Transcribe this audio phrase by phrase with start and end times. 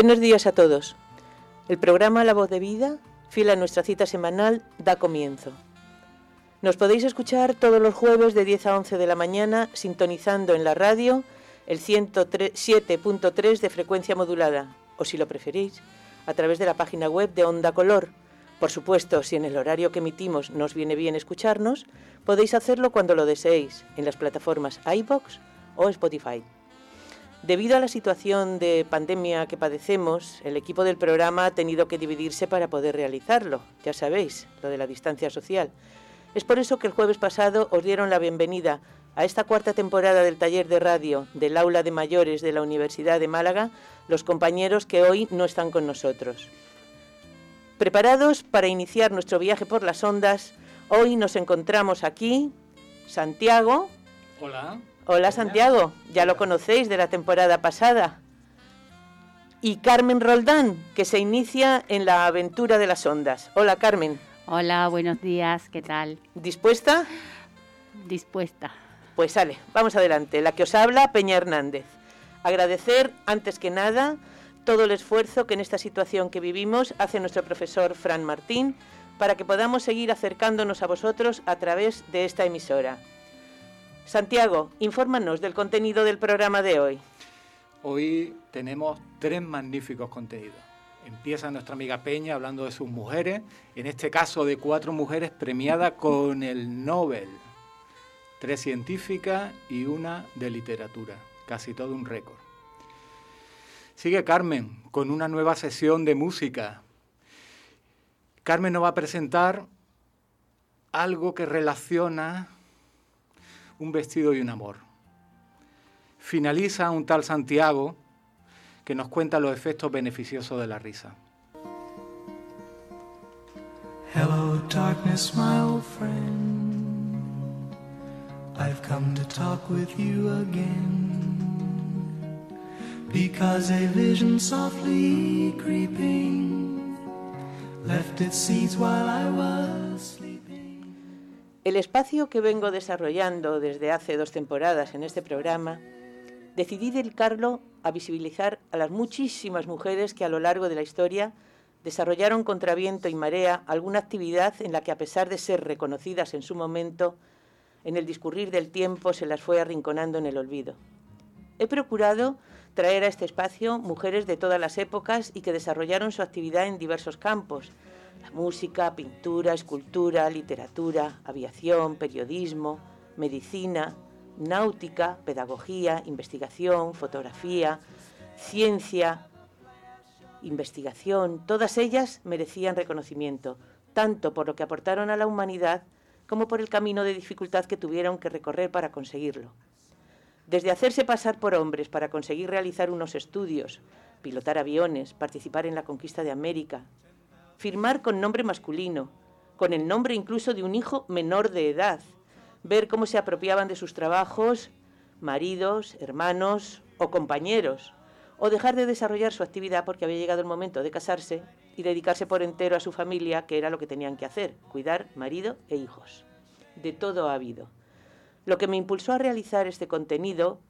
[0.00, 0.94] Buenos días a todos.
[1.68, 2.98] El programa La Voz de Vida,
[3.30, 5.50] fiel a nuestra cita semanal, da comienzo.
[6.62, 10.62] Nos podéis escuchar todos los jueves de 10 a 11 de la mañana sintonizando en
[10.62, 11.24] la radio
[11.66, 15.82] el 107.3 de frecuencia modulada, o si lo preferís,
[16.26, 18.10] a través de la página web de Onda Color.
[18.60, 21.86] Por supuesto, si en el horario que emitimos nos viene bien escucharnos,
[22.24, 25.40] podéis hacerlo cuando lo deseéis, en las plataformas iBox
[25.74, 26.44] o Spotify.
[27.42, 31.96] Debido a la situación de pandemia que padecemos, el equipo del programa ha tenido que
[31.96, 33.62] dividirse para poder realizarlo.
[33.84, 35.70] Ya sabéis, lo de la distancia social.
[36.34, 38.80] Es por eso que el jueves pasado os dieron la bienvenida
[39.14, 43.18] a esta cuarta temporada del taller de radio del aula de mayores de la Universidad
[43.20, 43.70] de Málaga
[44.08, 46.48] los compañeros que hoy no están con nosotros.
[47.78, 50.54] Preparados para iniciar nuestro viaje por las ondas,
[50.88, 52.52] hoy nos encontramos aquí,
[53.06, 53.88] Santiago.
[54.40, 54.80] Hola.
[55.10, 58.20] Hola Santiago, ya lo conocéis de la temporada pasada.
[59.62, 63.50] Y Carmen Roldán, que se inicia en la aventura de las ondas.
[63.54, 64.20] Hola Carmen.
[64.44, 66.18] Hola, buenos días, ¿qué tal?
[66.34, 67.06] ¿Dispuesta?
[68.06, 68.70] Dispuesta.
[69.16, 70.42] Pues sale, vamos adelante.
[70.42, 71.86] La que os habla, Peña Hernández.
[72.42, 74.16] Agradecer, antes que nada,
[74.66, 78.76] todo el esfuerzo que en esta situación que vivimos hace nuestro profesor Fran Martín
[79.16, 82.98] para que podamos seguir acercándonos a vosotros a través de esta emisora.
[84.08, 86.98] Santiago, infórmanos del contenido del programa de hoy.
[87.82, 90.56] Hoy tenemos tres magníficos contenidos.
[91.04, 93.42] Empieza nuestra amiga Peña hablando de sus mujeres,
[93.76, 97.28] en este caso de cuatro mujeres premiadas con el Nobel,
[98.40, 102.38] tres científicas y una de literatura, casi todo un récord.
[103.94, 106.80] Sigue Carmen con una nueva sesión de música.
[108.42, 109.66] Carmen nos va a presentar
[110.92, 112.48] algo que relaciona
[113.78, 114.76] un vestido y un amor.
[116.18, 117.96] Finaliza un tal Santiago
[118.84, 121.14] que nos cuenta los efectos beneficiosos de la risa.
[124.14, 126.48] Hello darkness, my old friend.
[128.56, 131.14] I've come to talk with you again.
[133.12, 136.96] Because a vision softly creeping
[137.84, 140.17] left its seeds while I was
[141.68, 145.80] el espacio que vengo desarrollando desde hace dos temporadas en este programa,
[146.56, 151.34] decidí dedicarlo a visibilizar a las muchísimas mujeres que a lo largo de la historia
[151.84, 156.32] desarrollaron contra viento y marea alguna actividad en la que a pesar de ser reconocidas
[156.32, 157.16] en su momento,
[157.84, 160.74] en el discurrir del tiempo se las fue arrinconando en el olvido.
[161.58, 162.38] He procurado
[162.72, 166.78] traer a este espacio mujeres de todas las épocas y que desarrollaron su actividad en
[166.78, 167.70] diversos campos,
[168.22, 172.80] la música, pintura, escultura, literatura, aviación, periodismo,
[173.16, 173.96] medicina,
[174.38, 177.80] náutica, pedagogía, investigación, fotografía,
[178.36, 179.26] ciencia,
[180.42, 183.58] investigación, todas ellas merecían reconocimiento,
[183.92, 185.82] tanto por lo que aportaron a la humanidad
[186.28, 189.50] como por el camino de dificultad que tuvieron que recorrer para conseguirlo.
[190.46, 193.80] Desde hacerse pasar por hombres para conseguir realizar unos estudios,
[194.22, 196.84] pilotar aviones, participar en la conquista de América,
[197.58, 199.10] firmar con nombre masculino,
[199.56, 202.00] con el nombre incluso de un hijo menor de edad,
[202.62, 204.70] ver cómo se apropiaban de sus trabajos
[205.20, 207.92] maridos, hermanos o compañeros,
[208.38, 211.42] o dejar de desarrollar su actividad porque había llegado el momento de casarse
[211.76, 215.08] y dedicarse por entero a su familia, que era lo que tenían que hacer, cuidar
[215.16, 216.24] marido e hijos.
[216.76, 217.68] De todo ha habido.
[218.44, 220.60] Lo que me impulsó a realizar este contenido,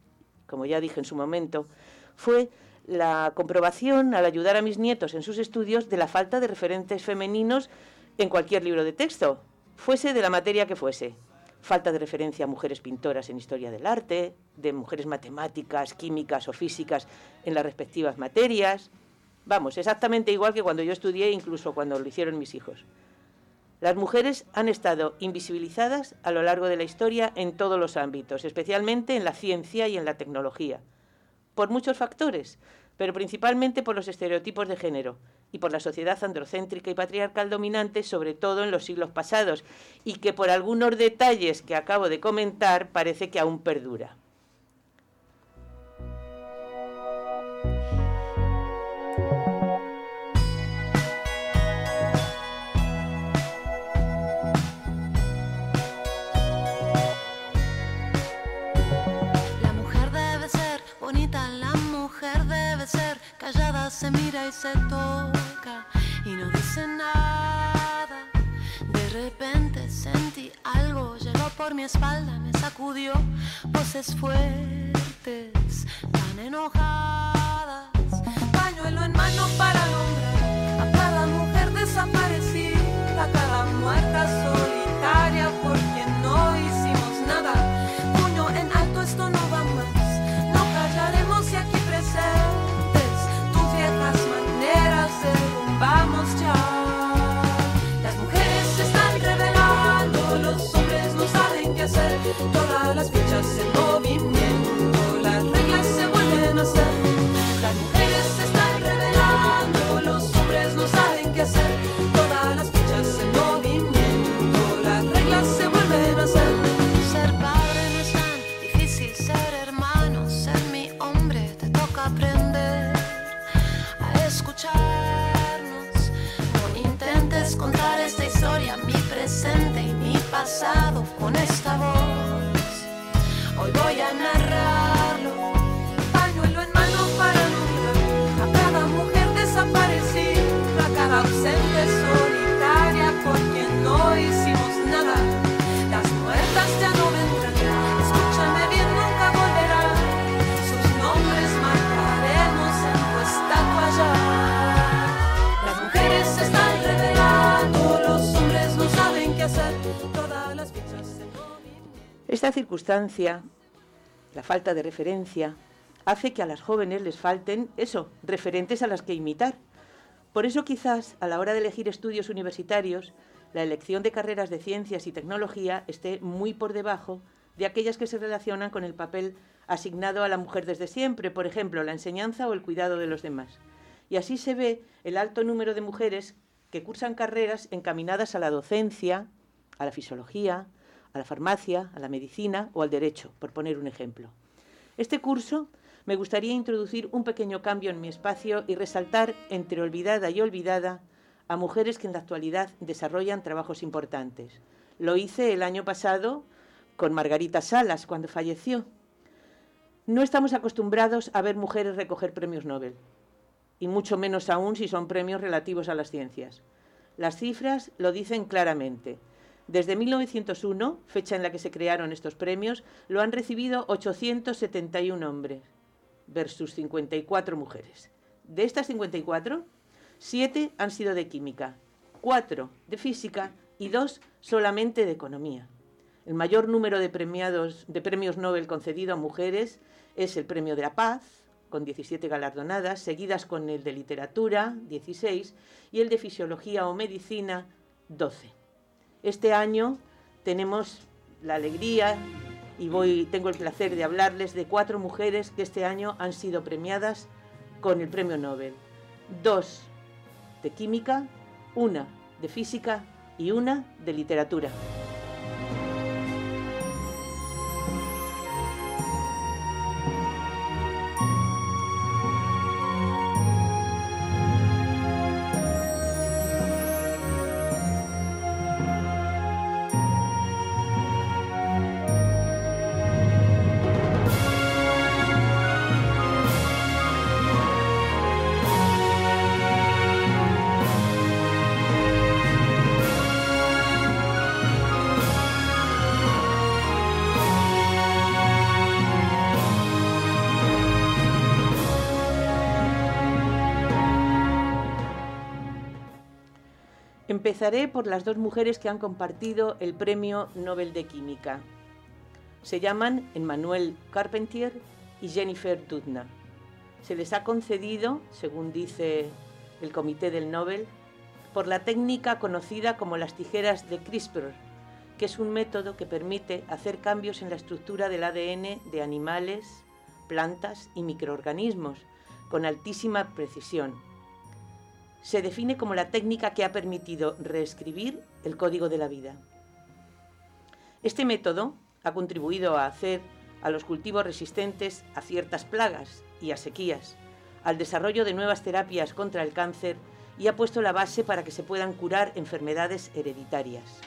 [0.47, 1.69] como ya dije en su momento,
[2.17, 2.49] fue
[2.89, 7.03] la comprobación al ayudar a mis nietos en sus estudios de la falta de referentes
[7.03, 7.69] femeninos
[8.17, 9.43] en cualquier libro de texto,
[9.77, 11.15] fuese de la materia que fuese.
[11.61, 16.55] Falta de referencia a mujeres pintoras en historia del arte, de mujeres matemáticas, químicas o
[16.55, 17.07] físicas
[17.45, 18.91] en las respectivas materias.
[19.45, 22.87] Vamos, exactamente igual que cuando yo estudié, incluso cuando lo hicieron mis hijos.
[23.81, 28.47] Las mujeres han estado invisibilizadas a lo largo de la historia en todos los ámbitos,
[28.47, 30.81] especialmente en la ciencia y en la tecnología
[31.59, 32.57] por muchos factores,
[32.97, 35.19] pero principalmente por los estereotipos de género
[35.51, 39.65] y por la sociedad androcéntrica y patriarcal dominante, sobre todo en los siglos pasados,
[40.05, 44.17] y que por algunos detalles que acabo de comentar parece que aún perdura.
[66.25, 68.19] Y no dice nada.
[68.93, 73.13] De repente sentí algo, llegó por mi espalda, me sacudió
[73.65, 77.91] voces fuertes, tan enojadas.
[78.53, 79.13] Pañuelo en
[162.39, 163.43] Esta circunstancia,
[164.33, 165.57] la falta de referencia,
[166.05, 169.57] hace que a las jóvenes les falten eso, referentes a las que imitar.
[170.33, 173.13] Por eso quizás a la hora de elegir estudios universitarios,
[173.55, 177.23] la elección de carreras de ciencias y tecnología esté muy por debajo
[177.57, 179.35] de aquellas que se relacionan con el papel
[179.67, 183.21] asignado a la mujer desde siempre, por ejemplo, la enseñanza o el cuidado de los
[183.21, 183.59] demás.
[184.11, 186.37] Y así se ve el alto número de mujeres
[186.71, 189.27] que cursan carreras encaminadas a la docencia,
[189.79, 190.69] a la fisiología,
[191.13, 194.31] a la farmacia, a la medicina o al derecho, por poner un ejemplo.
[194.97, 195.69] Este curso
[196.07, 201.03] me gustaría introducir un pequeño cambio en mi espacio y resaltar entre olvidada y olvidada
[201.49, 204.61] a mujeres que en la actualidad desarrollan trabajos importantes.
[204.99, 206.45] Lo hice el año pasado
[206.97, 208.85] con Margarita Salas cuando falleció.
[210.07, 212.97] No estamos acostumbrados a ver mujeres recoger premios Nobel,
[213.79, 216.63] y mucho menos aún si son premios relativos a las ciencias.
[217.17, 219.19] Las cifras lo dicen claramente.
[219.69, 225.63] Desde 1901, fecha en la que se crearon estos premios, lo han recibido 871 hombres
[226.27, 228.11] versus 54 mujeres.
[228.45, 229.67] De estas 54,
[230.19, 231.77] 7 han sido de química,
[232.23, 235.69] 4 de física y 2 solamente de economía.
[236.25, 239.81] El mayor número de, premiados, de premios Nobel concedido a mujeres
[240.17, 241.23] es el Premio de la Paz,
[241.69, 245.55] con 17 galardonadas, seguidas con el de Literatura, 16,
[245.93, 247.67] y el de Fisiología o Medicina,
[248.09, 248.58] 12.
[249.23, 249.99] Este año
[250.45, 251.01] tenemos
[251.43, 252.17] la alegría
[252.79, 256.63] y voy, tengo el placer de hablarles de cuatro mujeres que este año han sido
[256.63, 257.27] premiadas
[257.81, 258.75] con el premio Nobel.
[259.43, 259.83] Dos
[260.63, 261.27] de química,
[261.75, 262.07] una
[262.41, 263.05] de física
[263.37, 264.71] y una de literatura.
[307.49, 311.61] Empezaré por las dos mujeres que han compartido el Premio Nobel de Química.
[312.63, 314.71] Se llaman Emmanuel Carpentier
[315.23, 316.27] y Jennifer Doudna.
[317.01, 319.31] Se les ha concedido, según dice
[319.81, 320.87] el Comité del Nobel,
[321.55, 324.53] por la técnica conocida como las tijeras de CRISPR,
[325.17, 329.87] que es un método que permite hacer cambios en la estructura del ADN de animales,
[330.29, 331.99] plantas y microorganismos
[332.51, 333.95] con altísima precisión
[335.23, 339.35] se define como la técnica que ha permitido reescribir el código de la vida.
[341.03, 343.21] Este método ha contribuido a hacer
[343.63, 347.17] a los cultivos resistentes a ciertas plagas y a sequías,
[347.65, 349.97] al desarrollo de nuevas terapias contra el cáncer
[350.39, 354.01] y ha puesto la base para que se puedan curar enfermedades hereditarias.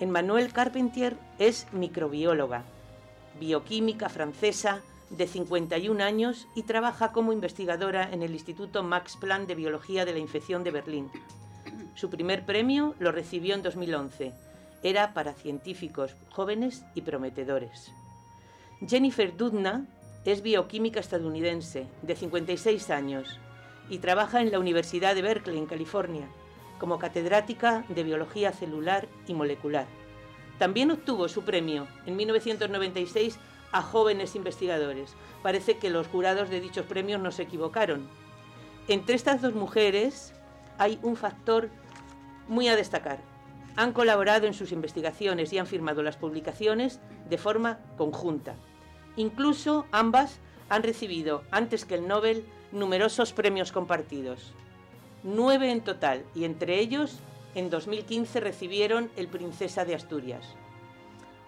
[0.00, 2.64] Emmanuel Carpentier es microbióloga,
[3.38, 9.54] bioquímica francesa, de 51 años y trabaja como investigadora en el Instituto Max Planck de
[9.54, 11.10] Biología de la Infección de Berlín.
[11.94, 14.32] Su primer premio lo recibió en 2011.
[14.82, 17.92] Era para científicos jóvenes y prometedores.
[18.86, 19.86] Jennifer Doudna
[20.24, 23.38] es bioquímica estadounidense, de 56 años,
[23.88, 26.26] y trabaja en la Universidad de Berkeley, en California,
[26.78, 29.86] como catedrática de biología celular y molecular.
[30.58, 33.38] También obtuvo su premio en 1996
[33.74, 35.14] a jóvenes investigadores.
[35.42, 38.08] Parece que los jurados de dichos premios no se equivocaron.
[38.86, 40.32] Entre estas dos mujeres
[40.78, 41.68] hay un factor
[42.46, 43.18] muy a destacar.
[43.74, 48.54] Han colaborado en sus investigaciones y han firmado las publicaciones de forma conjunta.
[49.16, 50.38] Incluso ambas
[50.68, 54.52] han recibido, antes que el Nobel, numerosos premios compartidos.
[55.24, 57.18] Nueve en total, y entre ellos,
[57.56, 60.54] en 2015 recibieron el Princesa de Asturias.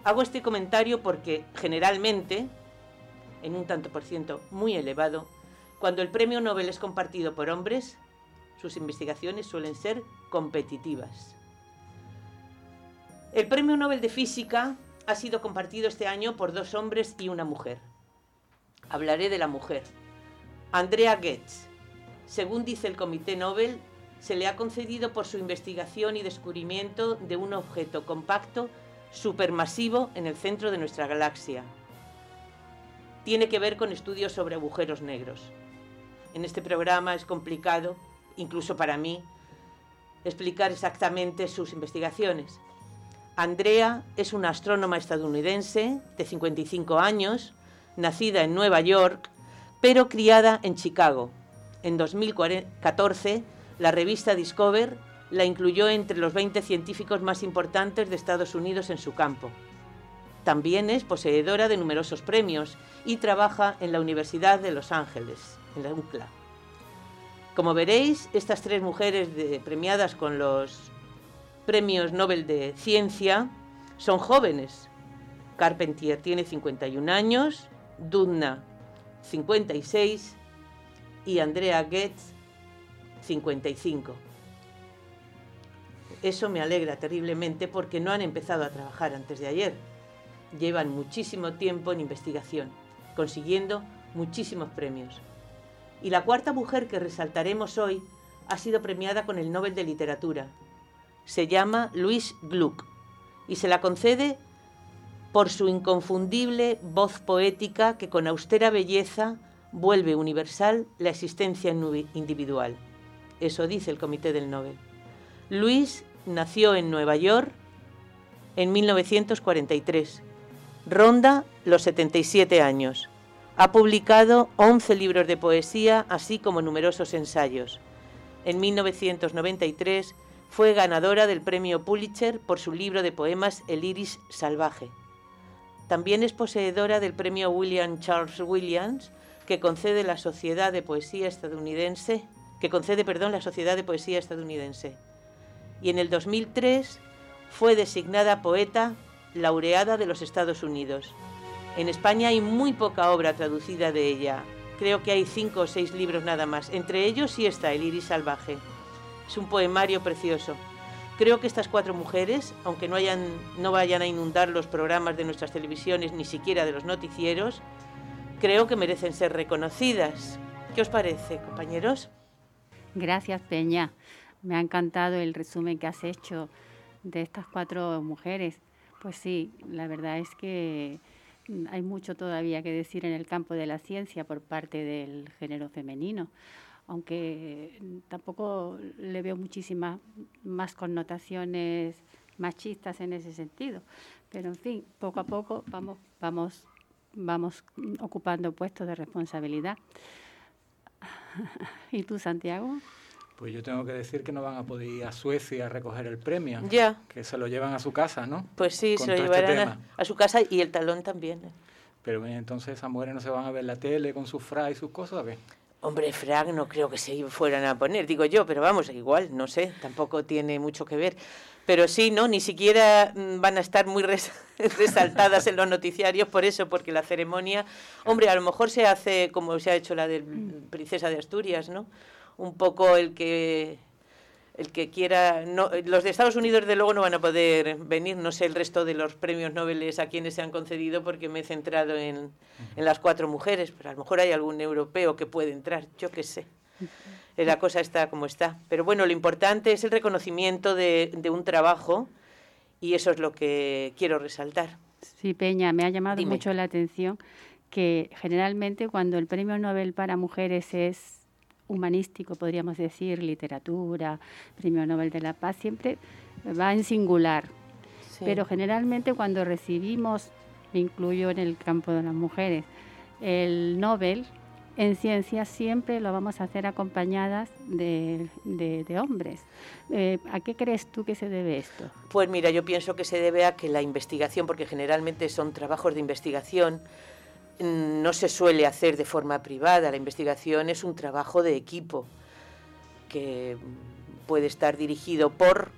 [0.07, 2.47] Hago este comentario porque generalmente,
[3.43, 5.27] en un tanto por ciento muy elevado,
[5.79, 7.97] cuando el premio Nobel es compartido por hombres,
[8.61, 11.35] sus investigaciones suelen ser competitivas.
[13.33, 17.43] El premio Nobel de Física ha sido compartido este año por dos hombres y una
[17.43, 17.77] mujer.
[18.87, 19.83] Hablaré de la mujer.
[20.71, 21.67] Andrea Goetz.
[22.27, 23.77] Según dice el Comité Nobel,
[24.21, 28.69] se le ha concedido por su investigación y descubrimiento de un objeto compacto
[29.11, 31.63] supermasivo en el centro de nuestra galaxia.
[33.23, 35.41] Tiene que ver con estudios sobre agujeros negros.
[36.33, 37.95] En este programa es complicado,
[38.35, 39.23] incluso para mí,
[40.23, 42.59] explicar exactamente sus investigaciones.
[43.35, 47.53] Andrea es una astrónoma estadounidense de 55 años,
[47.95, 49.29] nacida en Nueva York,
[49.81, 51.29] pero criada en Chicago.
[51.83, 53.43] En 2014,
[53.79, 54.97] la revista Discover
[55.31, 59.49] la incluyó entre los 20 científicos más importantes de Estados Unidos en su campo.
[60.43, 65.83] También es poseedora de numerosos premios y trabaja en la Universidad de Los Ángeles, en
[65.83, 66.27] la UCLA.
[67.55, 69.27] Como veréis, estas tres mujeres
[69.65, 70.91] premiadas con los
[71.65, 73.49] premios Nobel de Ciencia
[73.97, 74.87] son jóvenes.
[75.57, 77.67] Carpentier tiene 51 años,
[77.97, 78.63] Dudna
[79.23, 80.35] 56
[81.25, 82.33] y Andrea Goetz
[83.21, 84.26] 55.
[86.23, 89.73] Eso me alegra terriblemente porque no han empezado a trabajar antes de ayer.
[90.57, 92.71] Llevan muchísimo tiempo en investigación,
[93.15, 93.83] consiguiendo
[94.13, 95.21] muchísimos premios.
[96.01, 98.01] Y la cuarta mujer que resaltaremos hoy
[98.47, 100.47] ha sido premiada con el Nobel de Literatura.
[101.25, 102.85] Se llama Louise Gluck
[103.47, 104.37] y se la concede
[105.31, 109.37] por su inconfundible voz poética que con austera belleza
[109.71, 111.71] vuelve universal la existencia
[112.13, 112.75] individual.
[113.39, 114.77] Eso dice el Comité del Nobel.
[115.49, 117.51] Luis nació en Nueva York
[118.55, 120.21] en 1943.
[120.85, 123.09] Ronda los 77 años.
[123.55, 127.79] Ha publicado 11 libros de poesía, así como numerosos ensayos.
[128.45, 130.13] En 1993
[130.49, 134.89] fue ganadora del premio Pulitzer por su libro de poemas El iris salvaje.
[135.87, 139.11] También es poseedora del premio William Charles Williams,
[139.47, 142.27] que concede la Sociedad de Poesía estadounidense
[142.59, 144.97] que concede perdón, la Sociedad de Poesía estadounidense.
[145.81, 146.99] Y en el 2003
[147.49, 148.95] fue designada poeta
[149.33, 151.13] laureada de los Estados Unidos.
[151.77, 154.43] En España hay muy poca obra traducida de ella.
[154.79, 156.69] Creo que hay cinco o seis libros nada más.
[156.71, 158.57] Entre ellos sí está El iris salvaje.
[159.27, 160.55] Es un poemario precioso.
[161.17, 165.25] Creo que estas cuatro mujeres, aunque no, hayan, no vayan a inundar los programas de
[165.25, 167.61] nuestras televisiones ni siquiera de los noticieros,
[168.39, 170.39] creo que merecen ser reconocidas.
[170.75, 172.09] ¿Qué os parece, compañeros?
[172.93, 173.93] Gracias, Peña.
[174.47, 176.47] Me ha encantado el resumen que has hecho
[177.03, 178.57] de estas cuatro mujeres.
[179.01, 181.01] Pues sí, la verdad es que
[181.69, 185.67] hay mucho todavía que decir en el campo de la ciencia por parte del género
[185.67, 186.29] femenino,
[186.87, 187.77] aunque
[188.07, 189.99] tampoco le veo muchísimas
[190.45, 191.97] más connotaciones
[192.37, 193.81] machistas en ese sentido.
[194.29, 196.63] Pero en fin, poco a poco vamos, vamos,
[197.13, 197.65] vamos
[197.99, 199.77] ocupando puestos de responsabilidad.
[201.91, 202.77] ¿Y tú, Santiago?
[203.37, 206.07] Pues yo tengo que decir que no van a poder ir a Suecia a recoger
[206.07, 206.59] el premio.
[206.69, 206.99] Ya.
[207.07, 208.47] Que se lo llevan a su casa, ¿no?
[208.55, 211.45] Pues sí, se lo este llevarán a, su casa y el talón también.
[211.45, 211.51] ¿eh?
[212.01, 214.75] Pero entonces esas mujeres no se van a ver la tele con sus frac y
[214.75, 215.37] sus cosas, ¿qué?
[215.81, 219.45] Hombre, frac no creo que se fueran a poner, digo yo, pero vamos, igual, no
[219.45, 221.15] sé, tampoco tiene mucho que ver.
[221.67, 222.27] Pero sí, ¿no?
[222.27, 224.01] Ni siquiera mm, van a estar muy
[224.57, 227.67] resaltadas en los noticiarios por eso, porque la ceremonia,
[228.03, 230.23] hombre, a lo mejor se hace como se ha hecho la de
[230.71, 231.85] Princesa de Asturias, ¿no?
[232.37, 233.79] Un poco el que
[234.55, 238.17] el que quiera, no, los de Estados Unidos de luego no van a poder venir,
[238.17, 241.41] no sé el resto de los premios Nobel a quienes se han concedido porque me
[241.41, 242.31] he centrado en,
[242.75, 246.09] en las cuatro mujeres, pero a lo mejor hay algún europeo que puede entrar, yo
[246.09, 246.47] qué sé
[247.45, 248.59] la cosa está como está.
[248.69, 252.09] Pero bueno, lo importante es el reconocimiento de, un trabajo
[252.81, 254.77] y eso es lo que quiero resaltar.
[255.01, 257.17] Sí, Peña, me ha llamado mucho la atención
[257.69, 261.16] que generalmente cuando el premio Nobel para mujeres es
[261.67, 264.19] humanístico, podríamos decir, literatura,
[264.55, 265.97] premio Nobel de la Paz, siempre
[266.59, 267.45] va en singular.
[268.19, 270.31] Pero generalmente cuando recibimos,
[270.73, 272.63] me incluyo en el campo de las mujeres,
[273.21, 274.25] el Nobel,
[274.77, 278.29] en ciencia siempre lo vamos a hacer acompañadas de,
[279.01, 279.41] hombres.
[279.91, 281.89] Eh, ¿A qué crees tú que se debe esto?
[282.09, 285.95] Pues mira, yo pienso que se debe a que la investigación, porque generalmente son trabajos
[285.95, 286.81] de investigación,
[287.59, 289.91] no se suele hacer de forma privada.
[289.91, 292.05] La investigación es un trabajo de equipo
[293.09, 293.57] que
[294.27, 295.71] puede estar dirigido por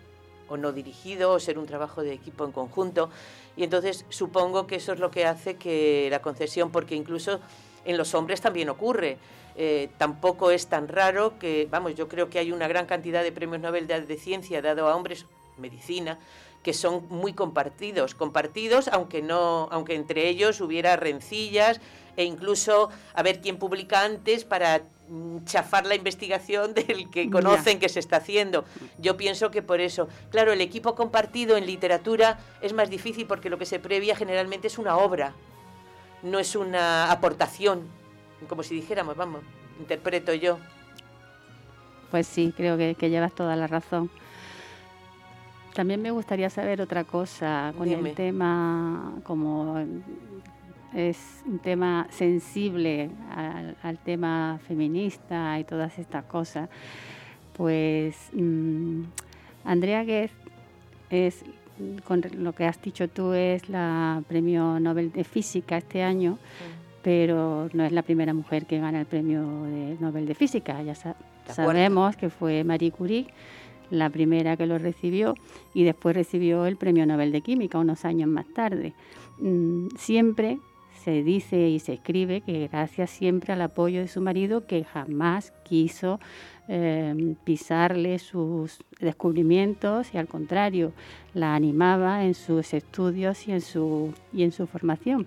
[0.50, 3.10] o no dirigido, o ser un trabajo de equipo en conjunto.
[3.56, 7.40] Y entonces supongo que eso es lo que hace que la concesión, porque incluso
[7.86, 9.18] en los hombres también ocurre.
[9.56, 13.32] Eh, tampoco es tan raro que, vamos, yo creo que hay una gran cantidad de
[13.32, 15.26] premios Nobel de, ciencia dado a hombres,
[15.58, 16.18] medicina,
[16.64, 21.80] que son muy compartidos, compartidos aunque no, aunque entre ellos hubiera rencillas
[22.18, 27.80] e incluso a ver quién publica antes para mm, chafar la investigación del que conocen
[27.80, 28.66] que se está haciendo.
[28.98, 33.50] Yo pienso que por eso, claro, el equipo compartido en literatura es más difícil porque
[33.50, 35.34] lo que se previa generalmente es una obra,
[36.24, 37.88] no es una aportación,
[38.50, 39.42] como si dijéramos, vamos,
[39.80, 40.60] interpreto yo.
[42.12, 44.10] Pues sí, creo que, llevas toda la razón.
[45.80, 49.78] También me gustaría saber otra cosa con el tema, como
[50.94, 53.10] es un tema sensible
[53.82, 56.68] al, tema feminista y todas estas cosas,
[57.56, 59.04] pues mm,
[59.64, 60.32] Andrea Guez
[61.12, 61.46] es
[62.04, 66.40] con lo que has dicho tú, es la premio Nobel de Física este año,
[67.04, 70.84] pero no es la primera mujer que gana el premio de Nobel de Física.
[70.84, 70.96] Ya
[71.48, 73.28] sabemos que fue Marie Curie
[73.90, 75.36] la primera que lo recibió
[75.74, 78.94] y después recibió el premio Nobel de Química unos años más tarde.
[79.40, 80.60] Mm, siempre
[81.04, 85.54] se dice y se escribe que gracias siempre al apoyo de su marido que jamás
[85.64, 86.20] quiso
[86.68, 90.92] eh, pisarle sus descubrimientos y al contrario,
[91.34, 95.26] la animaba en sus estudios y en su, y en su formación.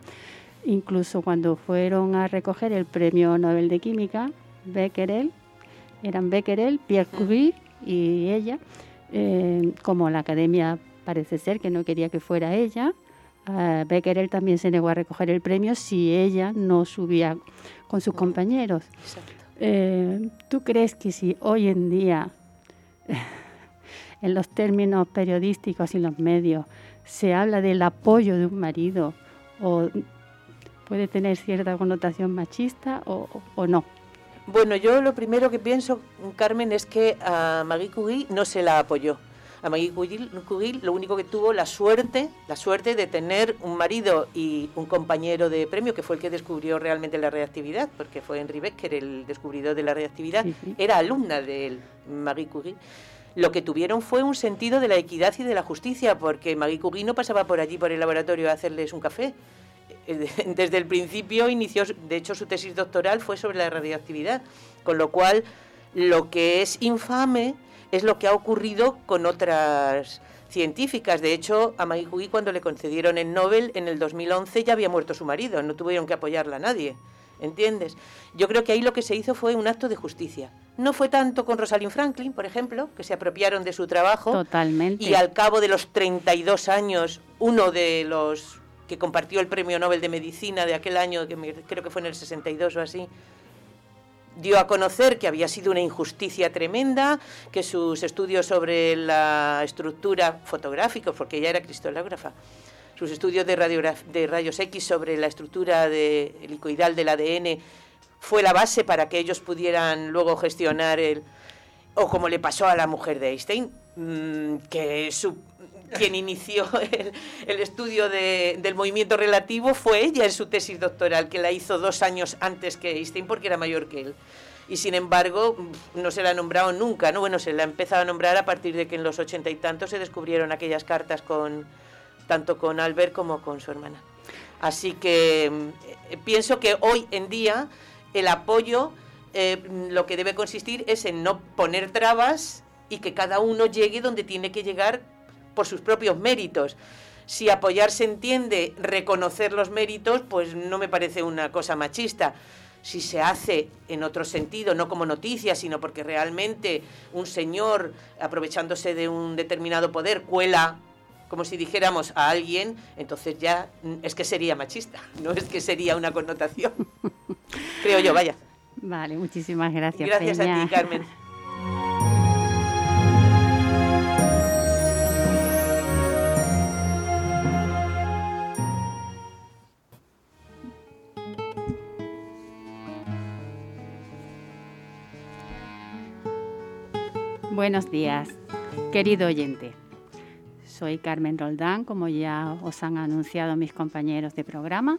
[0.65, 4.31] Incluso cuando fueron a recoger el premio Nobel de Química,
[4.65, 5.33] Becquerel,
[6.05, 8.59] eran Becquerel, Pierre Curie y ella,
[9.13, 12.93] eh, como la academia parece ser que no quería que fuera ella,
[13.49, 17.37] uh, Becquerel también se negó a recoger el premio si ella no subía
[17.89, 18.85] con sus compañeros.
[19.61, 22.31] Eh, ¿Tú crees que si hoy en día,
[24.23, 26.67] en los términos periodísticos y los medios,
[27.05, 29.15] se habla del apoyo de un marido,
[29.61, 29.89] o
[30.89, 33.85] puede tener cierta connotación machista o, no?
[34.47, 36.01] Bueno, yo lo primero que pienso,
[36.37, 39.19] Carmen, es que a Marie Curie no se la apoyó
[39.63, 44.29] a Maggie Curie lo único que tuvo la suerte, la suerte de tener un marido
[44.35, 48.41] y un compañero de premio que fue el que descubrió realmente la reactividad, porque fue
[48.41, 50.45] Henry Becker el descubridor de la reactividad,
[50.79, 51.79] era alumna de
[52.11, 52.75] Marie Curie.
[53.35, 56.81] Lo que tuvieron fue un sentido de la equidad y de la justicia, porque Marie
[56.81, 59.33] Curie no pasaba por allí, por el laboratorio, a hacerles un café.
[60.07, 64.43] Eh, desde el principio inició, de hecho su tesis doctoral fue sobre la radioactividad,
[64.83, 65.45] con lo cual
[65.95, 67.55] lo que es infame
[67.91, 71.21] es lo que ha ocurrido con otras científicas.
[71.21, 74.89] De hecho, a Maggie Curie cuando le concedieron el Nobel en el 2011 ya había
[74.89, 76.97] muerto su marido, no tuvieron que apoyarla a nadie.
[77.41, 77.97] ¿Entiendes?
[78.35, 80.53] Yo creo que ahí lo que se hizo fue un acto de justicia.
[80.77, 84.31] No fue tanto con Rosalind Franklin, por ejemplo, que se apropiaron de su trabajo.
[84.31, 85.05] Totalmente.
[85.05, 88.62] Y al cabo de los 32 años, uno de los
[88.93, 91.35] que compartió el premio Nobel de Medicina de aquel año, que
[91.67, 93.09] creo que fue en el 62 o así,
[94.37, 97.19] dio a conocer que había sido una injusticia tremenda,
[97.51, 102.33] que sus estudios sobre la estructura fotográfica, porque ella era cristalógrafa,
[102.99, 103.57] sus estudios de,
[104.13, 107.63] de rayos X sobre la estructura de, helicoidal del ADN
[108.21, 111.23] fue la base para que ellos pudieran luego gestionar el...
[111.95, 115.35] o como le pasó a la mujer de Einstein, mm, que su,
[115.93, 116.67] quien inició
[117.47, 122.03] el, estudio del movimiento relativo fue ella en su tesis doctoral, que la hizo dos
[122.03, 124.15] años antes que Einstein porque era mayor que él.
[124.69, 125.57] Y sin embargo,
[125.95, 127.21] no se la ha nombrado nunca, ¿no?
[127.21, 129.57] Bueno, se la ha empezado a nombrar a partir de que en los ochenta y
[129.57, 131.67] tantos se descubrieron aquellas cartas con
[132.27, 134.01] tanto con Albert como con su hermana.
[134.61, 137.69] Así que eh, pienso que hoy en día
[138.15, 138.93] el apoyo
[139.35, 144.01] eh, lo que debe consistir es en no poner trabas y que cada uno llegue
[144.01, 145.03] donde tiene que llegar
[145.55, 146.77] por sus propios méritos.
[147.27, 152.35] Si apoyar se entiende reconocer los méritos, pues no me parece una cosa machista.
[152.83, 158.95] Si se hace en otro sentido, no como noticia, sino porque realmente un señor, aprovechándose
[158.95, 160.79] de un determinado poder, cuela
[161.33, 163.71] como si dijéramos a alguien, entonces ya
[164.03, 166.75] es que sería machista, no es que sería una connotación.
[167.83, 168.35] Creo yo, vaya.
[168.77, 170.11] Vale, muchísimas gracias.
[170.11, 171.07] Gracias a ti, Carmen.
[187.55, 188.31] Buenos días,
[188.93, 189.73] querido oyente.
[190.65, 194.99] Soy Carmen Roldán, como ya os han anunciado mis compañeros de programa,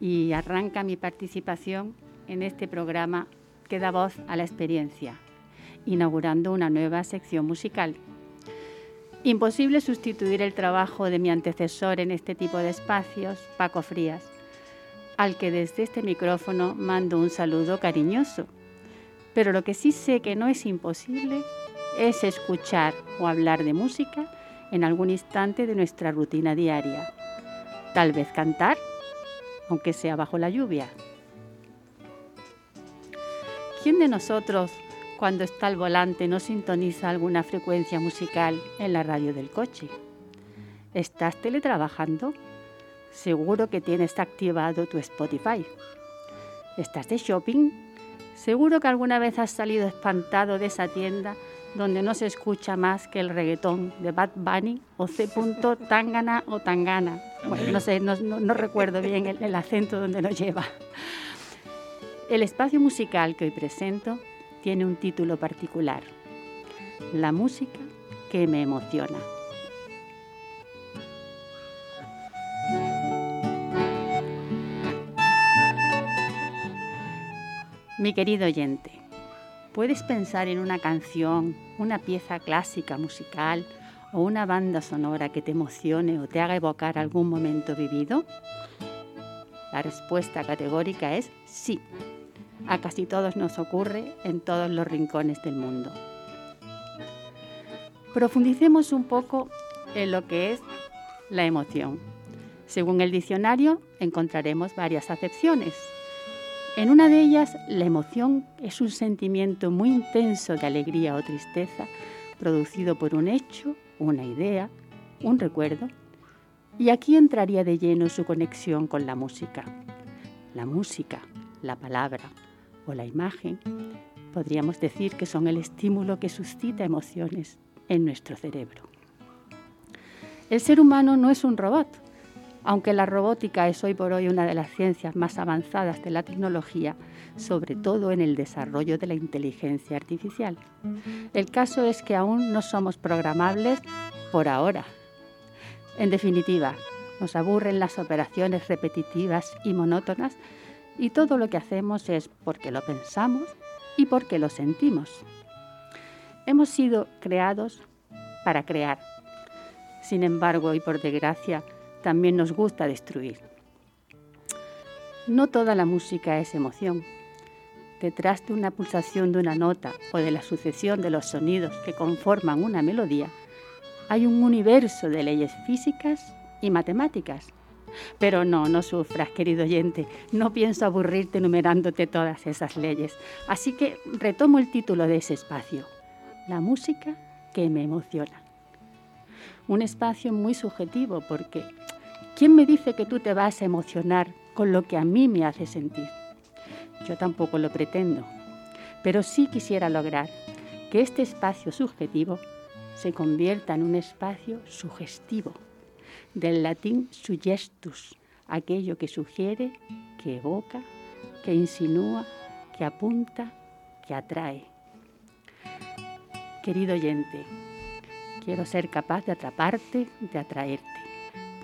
[0.00, 1.94] y arranca mi participación
[2.26, 3.28] en este programa
[3.68, 5.14] que da voz a la experiencia,
[5.86, 7.94] inaugurando una nueva sección musical.
[9.22, 14.24] Imposible sustituir el trabajo de mi antecesor en este tipo de espacios, Paco Frías,
[15.16, 18.48] al que desde este micrófono mando un saludo cariñoso
[19.34, 21.42] pero lo que sí sé que no es imposible
[21.98, 24.30] es escuchar o hablar de música
[24.70, 27.12] en algún instante de nuestra rutina diaria.
[27.92, 28.76] Tal vez cantar,
[29.68, 30.88] aunque sea bajo la lluvia.
[33.82, 34.72] ¿Quién de nosotros,
[35.18, 39.88] cuando está al volante, no sintoniza alguna frecuencia musical en la radio del coche?
[40.94, 42.32] ¿Estás teletrabajando?
[43.12, 45.64] Seguro que tienes activado tu Spotify.
[46.76, 47.93] ¿Estás de shopping?
[48.34, 51.34] Seguro que alguna vez has salido espantado de esa tienda
[51.74, 55.28] donde no se escucha más que el reggaetón de Bad Bunny o C.
[55.88, 57.20] Tangana o Tangana.
[57.48, 60.64] Bueno, no sé, no, recuerdo bien el, el acento donde lo lleva.
[62.30, 64.18] El espacio musical que hoy presento
[64.62, 66.02] tiene un título particular,
[67.12, 67.78] La música
[68.30, 69.18] que me emociona.
[78.04, 78.90] Mi querido oyente,
[79.72, 83.66] ¿puedes pensar en una canción, una pieza clásica musical
[84.12, 88.26] o una banda sonora que te emocione o te haga evocar algún momento vivido?
[89.72, 91.80] La respuesta categórica es sí.
[92.66, 95.90] A casi todos nos ocurre en todos los rincones del mundo.
[98.12, 99.48] Profundicemos un poco
[99.94, 100.60] en lo que es
[101.30, 101.98] la emoción.
[102.66, 105.72] Según el diccionario encontraremos varias acepciones,
[106.76, 111.86] en una de ellas, la emoción es un sentimiento muy intenso de alegría o tristeza
[112.38, 114.68] producido por un hecho, una idea,
[115.22, 115.88] un recuerdo.
[116.78, 119.64] Y aquí entraría de lleno su conexión con la música.
[120.54, 121.20] La música,
[121.62, 122.24] la palabra
[122.86, 123.58] o la imagen
[124.32, 127.56] podríamos decir que son el estímulo que suscita emociones
[127.88, 128.82] en nuestro cerebro.
[130.50, 132.03] El ser humano no es un robot,
[132.64, 136.22] aunque la robótica es hoy por hoy una de las ciencias más avanzadas de la
[136.22, 136.96] tecnología,
[137.36, 140.56] sobre todo en el desarrollo de la inteligencia artificial.
[141.34, 143.80] El caso es que aún no somos programables
[144.32, 144.84] por ahora.
[145.98, 146.74] En definitiva,
[147.20, 150.36] nos aburren las operaciones repetitivas y monótonas
[150.98, 153.48] y todo lo que hacemos es porque lo pensamos
[153.96, 155.10] y porque lo sentimos.
[156.46, 157.82] Hemos sido creados
[158.44, 158.98] para crear.
[160.02, 161.62] Sin embargo, y por desgracia,
[162.04, 163.40] también nos gusta destruir.
[165.26, 167.02] No toda la música es emoción.
[168.02, 171.94] Detrás de una pulsación de una nota o de la sucesión de los sonidos que
[171.94, 173.30] conforman una melodía,
[174.10, 177.46] hay un universo de leyes físicas y matemáticas.
[178.18, 183.16] Pero no, no sufras, querido oyente, no pienso aburrirte enumerándote todas esas leyes.
[183.48, 185.86] Así que retomo el título de ese espacio,
[186.48, 187.16] la música
[187.54, 188.42] que me emociona.
[189.68, 191.64] Un espacio muy subjetivo porque
[192.36, 195.44] ¿Quién me dice que tú te vas a emocionar con lo que a mí me
[195.44, 196.08] hace sentir?
[197.06, 198.24] Yo tampoco lo pretendo,
[199.04, 200.28] pero sí quisiera lograr
[200.90, 202.40] que este espacio subjetivo
[202.96, 205.52] se convierta en un espacio sugestivo,
[206.34, 208.16] del latín suggestus,
[208.48, 209.72] aquello que sugiere,
[210.20, 210.82] que evoca,
[211.44, 212.26] que insinúa,
[212.76, 213.52] que apunta,
[214.08, 214.64] que atrae.
[216.64, 217.44] Querido oyente,
[218.44, 221.03] quiero ser capaz de atraparte, de atraerte.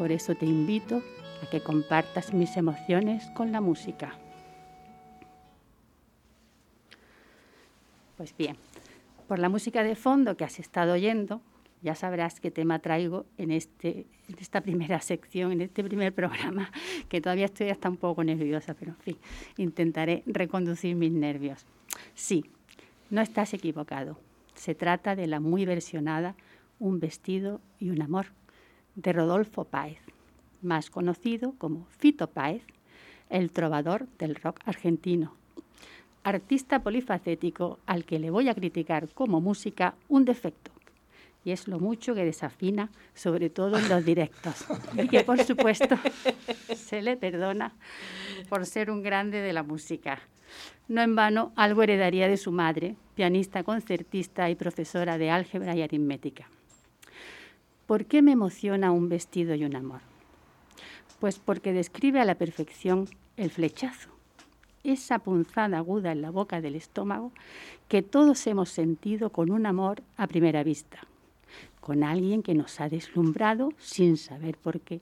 [0.00, 1.02] Por eso te invito
[1.42, 4.14] a que compartas mis emociones con la música.
[8.16, 8.56] Pues bien,
[9.28, 11.42] por la música de fondo que has estado oyendo,
[11.82, 14.06] ya sabrás qué tema traigo en, este,
[14.38, 16.72] esta primera sección, en este primer programa,
[17.10, 19.18] que todavía estoy hasta un poco nerviosa, pero en fin,
[19.58, 21.66] intentaré reconducir mis nervios.
[22.14, 22.46] Sí,
[23.10, 24.16] no estás equivocado.
[24.54, 26.36] Se trata de la muy versionada
[26.78, 28.28] Un vestido y un amor,
[29.02, 29.98] de Rodolfo Páez,
[30.62, 32.62] más conocido como Fito Páez,
[33.30, 35.34] el trovador del rock argentino.
[36.22, 40.70] Artista polifacético al que le voy a criticar como música un defecto,
[41.44, 45.96] y es lo mucho que desafina, sobre todo en los directos, y que por supuesto
[46.76, 47.72] se le perdona
[48.50, 50.20] por ser un grande de la música.
[50.88, 55.82] No en vano, algo heredaría de su madre, pianista, concertista y profesora de álgebra y
[55.82, 56.48] aritmética.
[57.90, 60.02] ¿Por qué me emociona un vestido y un amor?
[61.18, 64.10] Pues porque describe a la perfección el flechazo,
[64.84, 67.32] esa punzada aguda en la boca del estómago
[67.88, 71.00] que todos hemos sentido con un amor a primera vista,
[71.80, 75.00] con alguien que nos ha deslumbrado sin saber por qué,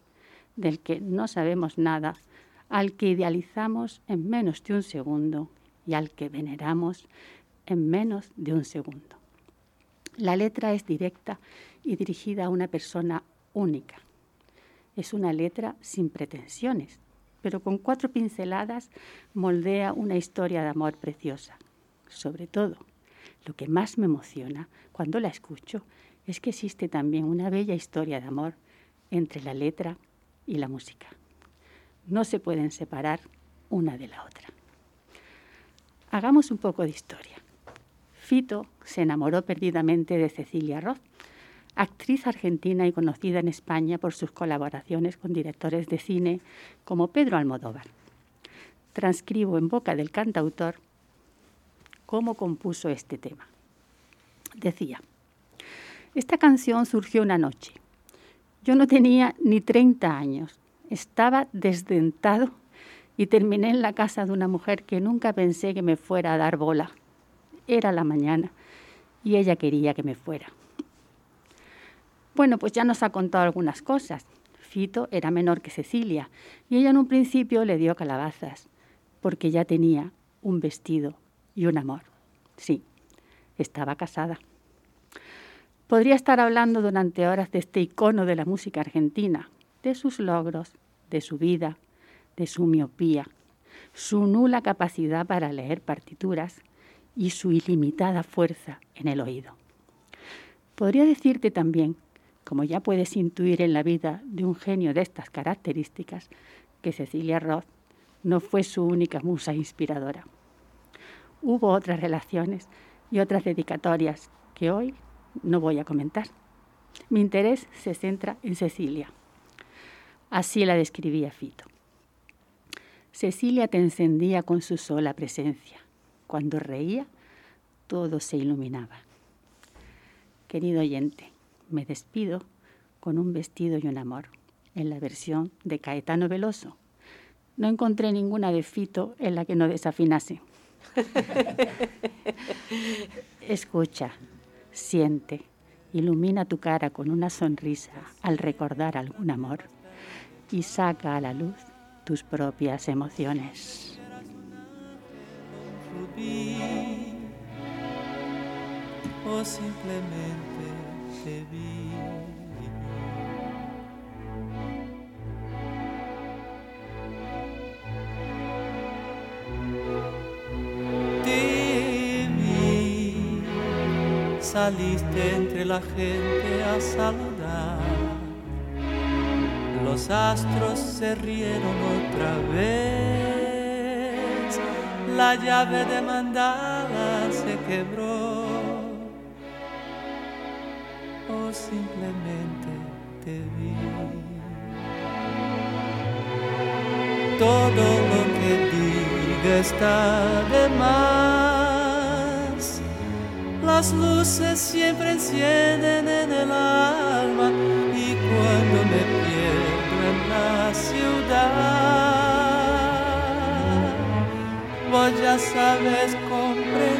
[0.57, 2.16] del que no sabemos nada,
[2.70, 5.51] al que idealizamos en menos de un segundo
[5.87, 7.07] y al que veneramos
[7.66, 9.17] en menos de un segundo.
[10.18, 11.38] La letra es directa
[11.85, 13.22] y dirigida a una persona
[13.54, 14.00] única.
[14.96, 16.98] Es una letra sin pretensiones,
[17.40, 18.90] pero con cuatro pinceladas
[19.33, 21.57] moldea una historia de amor preciosa.
[22.09, 22.78] Sobre todo,
[23.44, 25.85] lo que más me emociona cuando la escucho
[26.26, 28.54] es que existe también una bella historia de amor
[29.12, 29.98] entre la letra
[30.48, 31.07] y la música.
[32.09, 33.20] No se pueden separar
[33.70, 34.48] una de la otra.
[36.11, 37.37] Hagamos un poco de historia.
[38.29, 41.01] Fito se enamoró perdidamente de Cecilia Roth,
[41.75, 46.41] actriz argentina y conocida en España por sus colaboraciones con directores de cine
[46.85, 47.87] como Pedro Almodóvar.
[48.93, 50.75] Transcribo en boca del cantautor
[52.05, 53.49] cómo compuso este tema.
[54.55, 55.01] Decía,
[56.14, 57.73] esta canción surgió una noche.
[58.62, 60.61] Yo no tenía ni 30 años,
[60.91, 62.51] estaba desdentado
[63.17, 66.37] y terminé en la casa de una mujer que nunca pensé que me fuera a
[66.37, 66.93] dar bola
[67.68, 68.50] era la mañana
[69.22, 70.52] y ella quería que me fuera.
[72.35, 74.26] Bueno, pues ya nos ha contado algunas cosas.
[74.59, 76.31] Fito era menor que Cecilia
[76.68, 78.68] y ella en un principio le dio calabazas
[79.20, 81.14] porque ya tenía un vestido
[81.54, 82.02] y un amor.
[82.57, 82.83] Sí,
[83.57, 84.38] estaba casada.
[85.87, 89.50] Podría estar hablando durante horas de este icono de la música argentina,
[89.83, 90.72] de sus logros,
[91.11, 91.78] de su vida,
[92.37, 93.26] de su miopía,
[93.94, 96.61] su nula capacidad para leer partituras
[97.18, 99.52] y su ilimitada fuerza en el oído.
[100.76, 101.96] Podría decirte también,
[102.44, 106.31] como ya puedes intuir en la vida de un genio de estas características,
[106.81, 107.64] que Cecilia Roth
[108.22, 110.28] no fue su única musa inspiradora.
[111.42, 112.68] Hubo otras relaciones
[113.11, 114.94] y otras dedicatorias que hoy
[115.42, 116.28] no voy a comentar.
[117.11, 119.11] Mi interés se centra en Cecilia.
[120.31, 121.64] Así la describía Fito.
[123.11, 125.88] Cecilia te encendía con su sola presencia
[126.29, 127.07] cuando reía,
[127.88, 129.01] todo se iluminaba.
[130.47, 131.33] Querido oyente,
[131.71, 132.43] me despido
[133.01, 134.27] con un vestido y un amor,
[134.77, 136.77] en la versión de Caetano Veloso.
[137.57, 140.41] No encontré ninguna de Fito en la que no desafinase.
[143.41, 144.12] Escucha,
[144.71, 145.43] siente,
[145.93, 149.64] ilumina tu cara con una sonrisa al recordar algún amor
[150.53, 151.57] y saca a la luz
[152.05, 153.88] tus propias emociones
[159.27, 160.66] o simplemente.
[161.24, 161.90] Te vi,
[174.40, 177.79] saliste entre la gente a saludar.
[179.85, 183.28] Los astros se rieron otra vez
[185.18, 188.46] la llave de mandala se quebró
[191.28, 192.70] o simplemente
[193.24, 193.74] te vi.
[197.37, 199.98] Todo lo que diga está
[200.54, 202.62] de más.
[203.64, 207.48] Las luces siempre encienden en el alma
[208.04, 212.08] y cuando me pierdo en la ciudad
[215.38, 216.98] sabes comprender.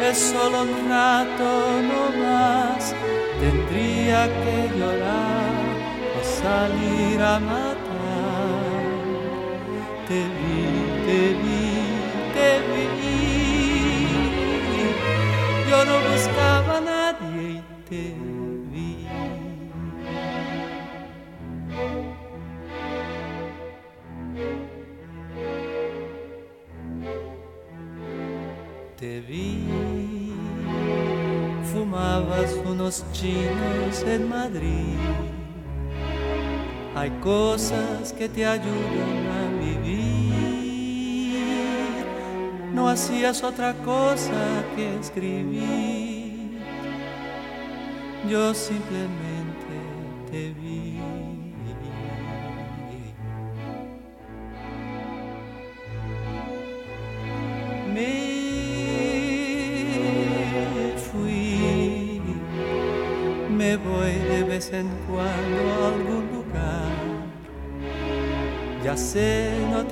[0.00, 2.94] Es solo un rato no más,
[3.40, 5.52] tendría que llorar
[6.18, 8.62] o salir a matar.
[10.08, 10.62] Te vi,
[11.06, 11.66] te vi,
[12.34, 12.84] te vi.
[15.70, 18.31] Yo no buscaba a nadie y te
[32.92, 34.98] unos chinos en Madrid.
[36.94, 40.34] Hay cosas que te ayudan a vivir.
[42.74, 46.60] No hacías otra cosa que escribir.
[48.28, 49.51] Yo simplemente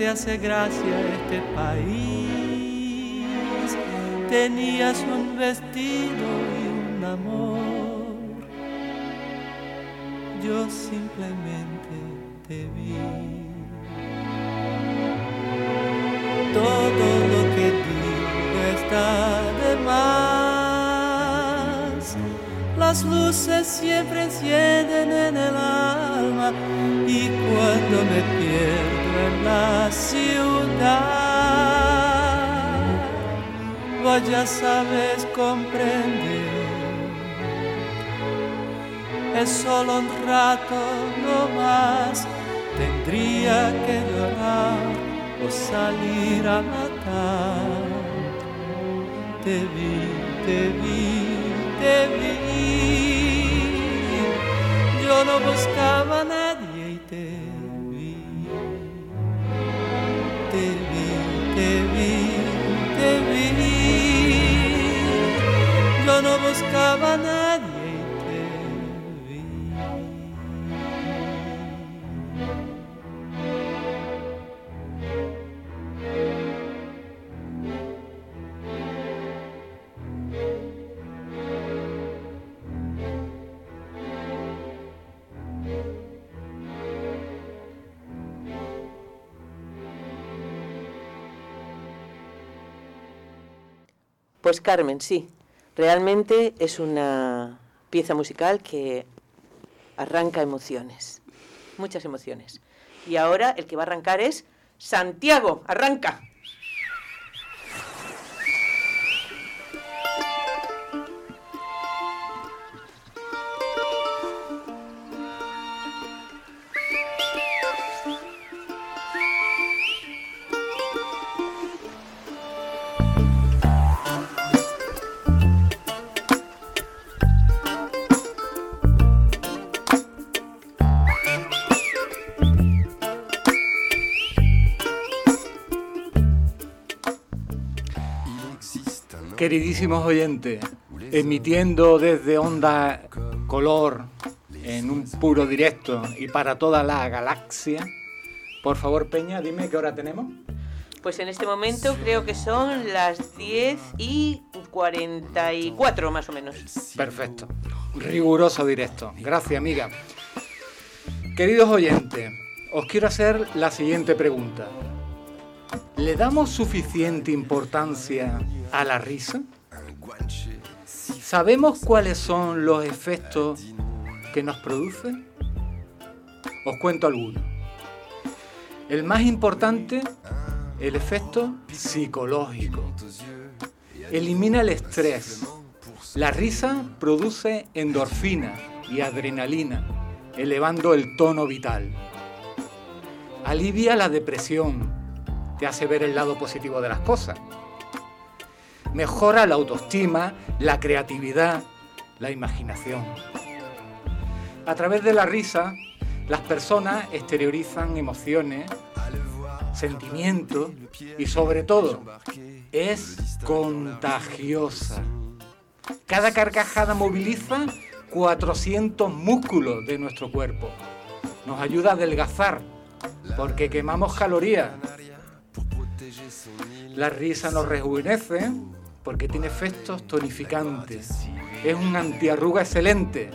[0.00, 3.26] te hace gracia este país.
[4.30, 6.26] Tenías un vestido
[6.58, 6.62] y
[6.96, 7.58] un amor.
[10.42, 11.96] Yo simplemente
[12.48, 12.96] te vi.
[16.54, 20.96] Todo lo que digo está de más.
[22.78, 26.52] Las luces siempre encienden en el alma
[27.06, 30.80] y cuando me pierdo en la ciudad,
[34.02, 36.50] vos ya sabes comprender.
[39.36, 40.80] Es solo un rato
[41.24, 42.26] no más,
[42.76, 44.82] tendría que llorar
[45.44, 47.80] o salir a matar.
[49.44, 49.96] Te vi,
[50.46, 51.08] te vi,
[51.80, 52.30] te vi.
[55.02, 57.59] Yo no buscaba a nadie y te
[66.22, 68.40] No buscaba a nadie y te
[69.26, 69.40] vi.
[94.42, 95.28] Pues Carmen, sí,
[95.80, 99.06] realmente es una pieza musical que
[99.96, 101.22] arranca emociones,
[101.78, 102.60] muchas emociones.
[103.06, 104.44] Y ahora el que va a arrancar es
[104.76, 106.20] Santiago, arranca.
[139.40, 140.60] Queridísimos oyentes,
[141.12, 143.08] emitiendo desde Onda
[143.46, 144.04] Color
[144.64, 147.86] en un puro directo y para toda la galaxia,
[148.62, 150.26] por favor Peña, dime qué hora tenemos.
[151.02, 156.56] Pues en este momento creo que son las 10 y 44 más o menos.
[156.94, 157.48] Perfecto,
[157.94, 159.14] riguroso directo.
[159.16, 159.88] Gracias amiga.
[161.34, 162.30] Queridos oyentes,
[162.74, 164.68] os quiero hacer la siguiente pregunta.
[166.00, 168.40] ¿Le damos suficiente importancia
[168.72, 169.42] a la risa?
[170.86, 173.60] ¿Sabemos cuáles son los efectos
[174.32, 175.12] que nos produce?
[176.64, 177.42] Os cuento algunos.
[178.88, 180.00] El más importante,
[180.80, 182.82] el efecto psicológico.
[184.10, 185.42] Elimina el estrés.
[186.14, 188.54] La risa produce endorfina
[188.90, 189.86] y adrenalina,
[190.34, 191.94] elevando el tono vital.
[193.44, 194.99] Alivia la depresión,
[195.60, 197.38] te hace ver el lado positivo de las cosas.
[198.94, 201.62] Mejora la autoestima, la creatividad,
[202.18, 203.04] la imaginación.
[204.64, 205.74] A través de la risa,
[206.28, 208.70] las personas exteriorizan emociones,
[209.74, 210.70] sentimientos
[211.18, 212.00] y sobre todo
[212.72, 215.02] es contagiosa.
[216.06, 217.66] Cada carcajada moviliza
[218.08, 220.70] 400 músculos de nuestro cuerpo.
[221.44, 222.62] Nos ayuda a adelgazar
[223.36, 224.70] porque quemamos calorías
[226.94, 228.50] la risa nos rejuvenece
[229.02, 231.26] porque tiene efectos tonificantes.
[231.64, 233.30] Es un antiarruga excelente.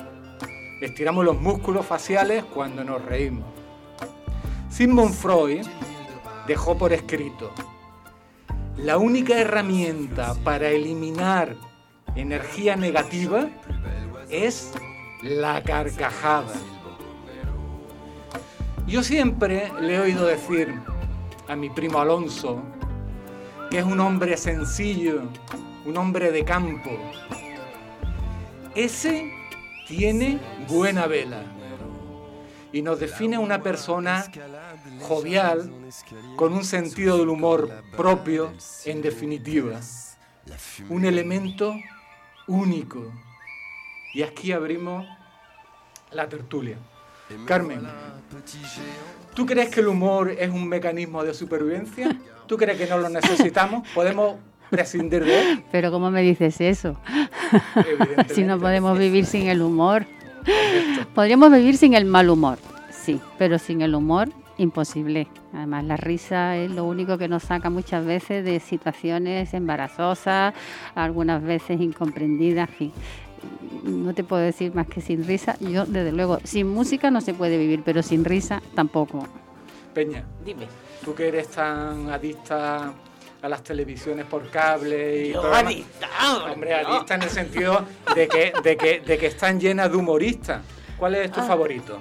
[0.81, 3.45] Estiramos los músculos faciales cuando nos reímos.
[4.69, 5.65] Sigmund Freud
[6.47, 7.51] dejó por escrito,
[8.77, 11.55] la única herramienta para eliminar
[12.15, 13.49] energía negativa
[14.29, 14.71] es
[15.23, 16.53] la carcajada.
[18.85, 20.75] Yo siempre le he oído decir
[21.47, 22.61] a mi primo Alonso,
[23.69, 25.23] que es un hombre sencillo,
[25.85, 26.91] un hombre de campo.
[28.73, 29.31] Ese
[29.87, 31.43] tiene buena vela
[32.71, 34.25] y nos define una persona
[35.01, 35.71] jovial,
[36.35, 38.51] con un sentido del humor propio,
[38.85, 39.79] en definitiva.
[40.89, 41.73] Un elemento
[42.47, 43.11] único.
[44.13, 45.05] Y aquí abrimos
[46.11, 46.77] la tertulia.
[47.45, 47.87] Carmen,
[49.35, 52.15] ¿tú crees que el humor es un mecanismo de supervivencia?
[52.47, 53.87] ¿Tú crees que no lo necesitamos?
[53.93, 54.35] ¿Podemos
[54.69, 55.63] prescindir de él?
[55.71, 56.97] Pero ¿cómo me dices eso?
[58.33, 60.05] si no podemos vivir sin el humor.
[61.13, 62.59] Podríamos vivir sin el mal humor,
[62.91, 65.27] sí, pero sin el humor imposible.
[65.53, 70.53] Además, la risa es lo único que nos saca muchas veces de situaciones embarazosas,
[70.93, 72.93] algunas veces incomprendidas, en fin.
[73.83, 75.57] No te puedo decir más que sin risa.
[75.59, 79.27] Yo, desde luego, sin música no se puede vivir, pero sin risa tampoco.
[79.93, 80.67] Peña, Dime.
[81.03, 82.93] tú que eres tan adicta
[83.41, 86.09] a las televisiones por cable y Yo adicta,
[86.51, 86.89] Hombre, no.
[86.89, 87.85] adicta en el sentido
[88.15, 90.61] de que, de que, de que están llenas de humoristas.
[90.97, 91.43] ¿Cuál es tu Ah.
[91.43, 91.97] favorito?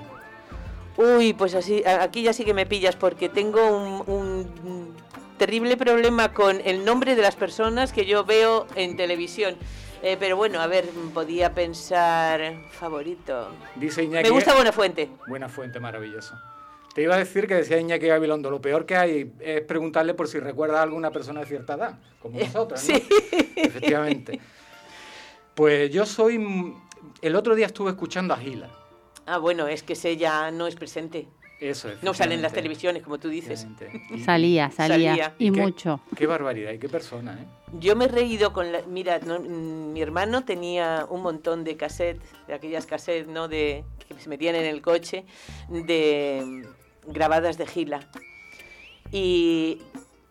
[0.97, 4.95] Uy, pues así, aquí ya sí que me pillas porque tengo un, un
[5.39, 9.57] terrible problema con el nombre de las personas que yo veo en televisión.
[10.07, 10.85] Eh, pero bueno, a ver,
[11.15, 13.49] podía pensar favorito.
[13.75, 14.29] Dice Iñaki.
[14.29, 15.09] Me gusta Buenafuente.
[15.27, 16.39] Buena fuente, maravilloso.
[16.95, 20.29] Te iba a decir que decía Iñaki Gabilondo, lo peor que hay es preguntarle por
[20.29, 22.97] si recuerda a alguna persona de cierta edad, como nosotros, ¿no?
[22.97, 23.09] sí.
[23.57, 24.39] Efectivamente.
[25.55, 26.75] Pues yo soy...
[27.23, 28.69] El otro día estuve escuchando a Gila.
[29.25, 31.29] Ah, bueno, es que ese ya no es presente.
[31.61, 32.03] Eso es.
[32.03, 33.67] No sale en las televisiones, como tú dices.
[34.25, 35.35] Salía, salía, Salía.
[35.39, 36.01] y qué- mucho.
[36.17, 37.47] Qué barbaridad y qué persona, ¿eh?
[37.81, 38.83] Yo me he reído con la...
[38.83, 43.49] Mira, no, mm, mi hermano tenía un montón de cassettes, de aquellas cassettes, ¿no?
[43.49, 45.25] De, que se metían en el coche,
[45.69, 46.43] de
[47.07, 48.01] mm, grabadas de Gila.
[49.13, 49.79] Y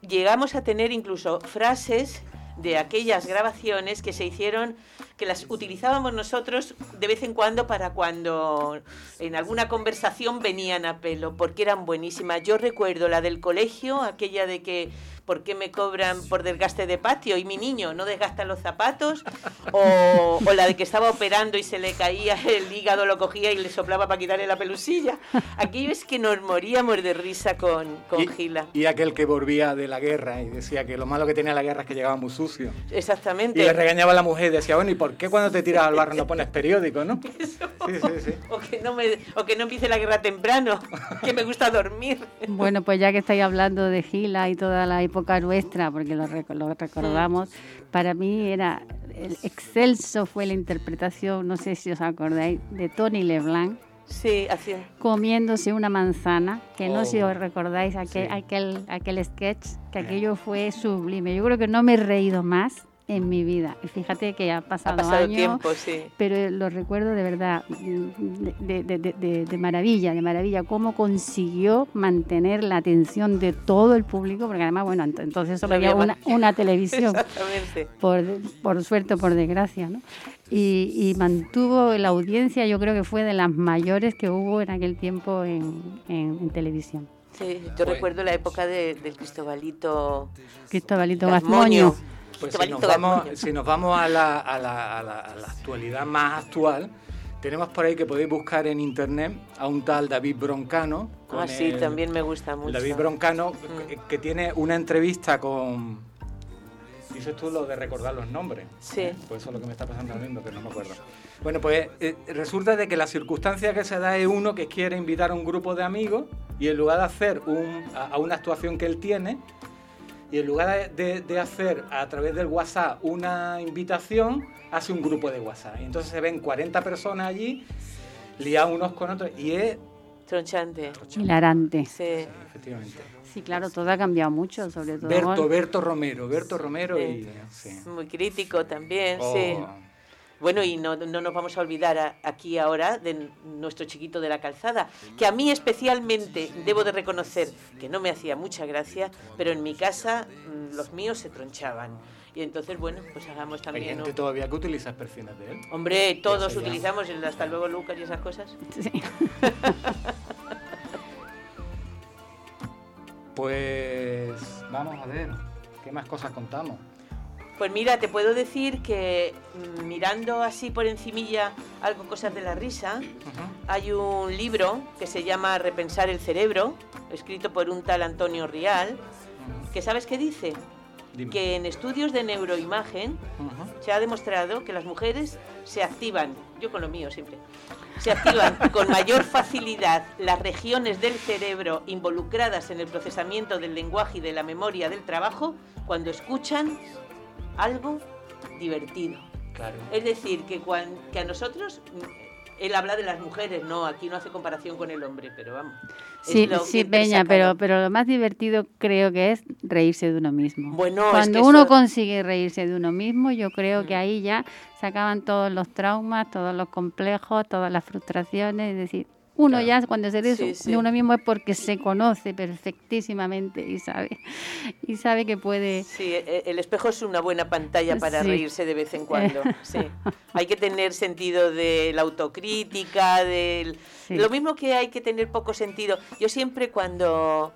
[0.02, 2.22] llegamos a tener incluso frases
[2.58, 4.76] de aquellas grabaciones que se hicieron,
[5.18, 8.82] que las utilizábamos nosotros de vez en cuando para cuando
[9.20, 12.42] en alguna conversación venían a pelo, porque eran buenísimas.
[12.44, 14.90] Yo recuerdo la del colegio, aquella de que
[15.26, 17.38] ¿por qué me cobran por desgaste de patio?
[17.38, 19.24] Y mi niño no desgasta los zapatos.
[19.72, 23.52] O, o la de que estaba operando y se le caía el hígado, lo cogía
[23.52, 25.18] y le soplaba para quitarle la pelusilla.
[25.58, 28.68] Aquello es que nos moríamos de risa con, con y, Gila.
[28.74, 31.64] y aquel que volvía de la guerra y decía que lo malo que tenía la
[31.64, 32.72] guerra es que llegaba muy sucio.
[32.92, 33.60] Y Exactamente.
[33.64, 35.96] le regañaba a la mujer y decía, bueno, ¿y por qué cuando te tiras al
[35.96, 37.20] barro no pones periódico, no?
[37.86, 38.32] Sí, sí, sí.
[38.50, 39.06] O que, no me,
[39.36, 40.80] o que no empiece la guerra temprano,
[41.24, 42.20] que me gusta dormir.
[42.48, 46.28] Bueno, pues ya que estáis hablando de Gila y toda la época nuestra, porque lo,
[46.28, 47.50] rec- lo recordamos,
[47.92, 48.82] para mí era
[49.16, 54.74] el excelso fue la interpretación, no sé si os acordáis, de Tony Leblanc Sí, así.
[55.00, 58.34] comiéndose una manzana, que no sé si Oh, os recordáis aquel, sí.
[58.34, 61.34] aquel, aquel sketch, que aquello fue sublime.
[61.36, 63.76] Yo creo que no me he reído más en mi vida.
[63.84, 66.04] Y fíjate que ha Ha pasado, pasado años, tiempo, sí.
[66.18, 71.88] pero lo recuerdo de verdad, de, de- de- de- de maravilla, de maravilla, cómo consiguió
[71.94, 76.18] mantener la atención de todo el público, porque además, bueno, ent- entonces solo había una,
[76.26, 77.88] una televisión, Exactamente.
[78.00, 78.24] por,
[78.62, 80.02] por suerte o por desgracia, ¿no?
[80.50, 84.70] Y, y mantuvo la audiencia, yo creo que fue de las mayores que hubo en
[84.70, 87.08] aquel tiempo en, en- en televisión.
[87.38, 90.30] Sí, yo recuerdo la época de- del Cristobalito
[90.70, 91.96] Cristóbalito Gazmoño.
[92.40, 92.40] Gazmoño.
[92.40, 95.48] Pues si nos vamos, si nos vamos a, la, a la- a la- a la
[95.48, 96.90] actualidad más actual,
[97.42, 101.10] tenemos por ahí que podéis buscar en internet a un tal David Broncano.
[101.30, 102.72] Ah, sí, el- también me gusta mucho.
[102.72, 103.88] David Broncano, Mm.
[103.88, 106.00] que, que tiene una entrevista con...
[107.14, 108.66] Dices tú lo de recordar los nombres.
[108.80, 109.02] Sí.
[109.02, 109.16] ¿eh?
[109.28, 110.94] Pues eso es lo que me está pasando mismo, que no me acuerdo.
[111.44, 114.98] Bueno, pues eh, resulta de que la circunstancia que se da es uno que quiere
[114.98, 116.26] invitar a un grupo de amigos
[116.60, 119.38] y en lugar de hacer un, a, a una actuación que él tiene,
[120.34, 125.40] y en lugar de, hacer a través del WhatsApp una invitación, hace un grupo de
[125.40, 125.80] WhatsApp.
[125.80, 127.64] Y entonces se ven 40 personas allí,
[128.40, 129.78] liados unos con otros, y es...
[130.26, 130.92] Tronchante.
[131.16, 131.86] Hilarante.
[131.86, 132.26] Sí.
[132.48, 132.98] Efectivamente.
[133.32, 135.08] Sí, claro, todo ha cambiado mucho, sobre todo.
[135.08, 137.30] Berto, Berto Romero, Berto Romero y...
[137.52, 137.70] Sí.
[137.70, 137.90] sí.
[137.90, 139.56] Muy crítico también, Oh, sí.
[140.44, 144.28] Bueno, y no, no nos vamos a olvidar a- aquí ahora de nuestro chiquito de
[144.28, 147.48] la calzada, que a mí especialmente debo de reconocer
[147.80, 151.98] que no me hacía mucha gracia, pero en mi casa mm, los míos se tronchaban.
[152.36, 153.86] Y entonces, bueno, pues hagamos Hay también...
[153.96, 154.16] gente ¿no?
[154.16, 155.62] todavía que utiliza perfiles de él.
[155.72, 158.54] Hombre, todos utilizamos el hasta luego Lucas y esas cosas.
[158.82, 158.92] Sí.
[163.36, 165.30] Pues vamos a ver,
[165.84, 166.78] ¿qué más cosas contamos?
[167.58, 171.52] Pues mira, te puedo decir que mm, mirando así por encimilla
[171.82, 173.00] algo cosas de la risa,
[173.68, 176.76] hay un libro que se llama Repensar el cerebro,
[177.12, 178.98] escrito por un tal Antonio Rial,
[179.72, 180.54] que sabes qué dice?
[181.14, 181.30] Dime.
[181.30, 183.20] Que en estudios de neuroimagen
[183.82, 187.38] se ha demostrado que las mujeres se activan, yo con lo mío siempre,
[188.00, 194.18] se activan con mayor facilidad las regiones del cerebro involucradas en el procesamiento del lenguaje
[194.18, 195.54] y de la memoria del trabajo
[195.86, 196.80] cuando escuchan
[197.58, 198.00] algo
[198.60, 199.20] divertido.
[199.54, 199.76] Claro.
[199.92, 202.24] Es decir, que, cuan- que a nosotros mm,
[202.60, 205.74] él habla de las mujeres, no, aquí no hace comparación con el hombre, pero vamos.
[206.22, 210.72] Sí, sí, Peña, pero, pero lo más divertido creo que es reírse de uno mismo.
[210.76, 214.00] Bueno, Cuando uno consigue reírse de uno mismo, yo creo que mm.
[214.00, 214.46] ahí ya
[214.80, 219.86] se acaban todos los traumas, todos los complejos, todas las frustraciones, es decir, uno ya
[219.88, 224.20] cuando se dice de uno mismo es porque se conoce perfectísimamente y sabe
[224.86, 225.84] y sabe que puede.
[225.84, 229.42] Sí, e, e, el espejo es una buena pantalla para reírse de vez en cuando.
[229.64, 229.80] Sí.
[230.34, 233.78] Hay que tener sentido de la autocrítica, del
[234.10, 235.98] lo mismo que hay que tener poco sentido.
[236.20, 237.54] Yo siempre cuando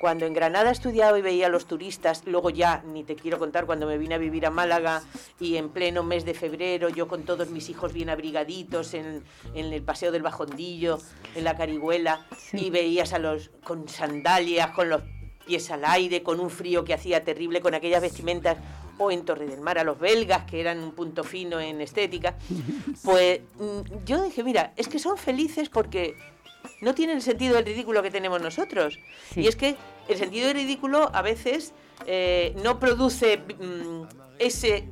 [0.00, 3.66] cuando en Granada estudiaba y veía a los turistas, luego ya, ni te quiero contar,
[3.66, 5.02] cuando me vine a vivir a Málaga
[5.38, 9.22] y en pleno mes de febrero, yo con todos mis hijos bien abrigaditos en,
[9.54, 10.98] el Paseo del Bajondillo,
[11.34, 15.02] en la Carihuela, y veías a los con sandalias, con los
[15.46, 18.56] pies al aire, con un frío que hacía terrible, con aquellas vestimentas,
[18.96, 22.36] o en Torre del Mar a los belgas, que eran un punto fino en estética,
[23.04, 26.16] pues mm, yo dije, mira, es que son felices porque
[26.80, 28.98] no tiene el sentido del ridículo que tenemos nosotros.
[29.36, 29.76] Y es que
[30.08, 31.72] el sentido del ridículo a veces
[32.06, 34.02] eh, no produce mm,
[34.38, 34.84] ese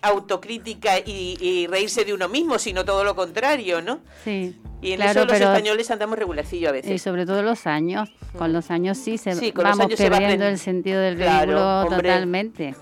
[0.00, 4.00] autocrítica y, reírse de uno mismo, sino todo lo contrario, ¿no?
[4.24, 4.56] Sí.
[4.80, 6.92] Y en eso los españoles andamos regularcillo a veces.
[6.92, 8.10] Y sobre todo los años.
[8.36, 12.76] Con los años sí se vamos perdiendo el sentido del ridículo totalmente.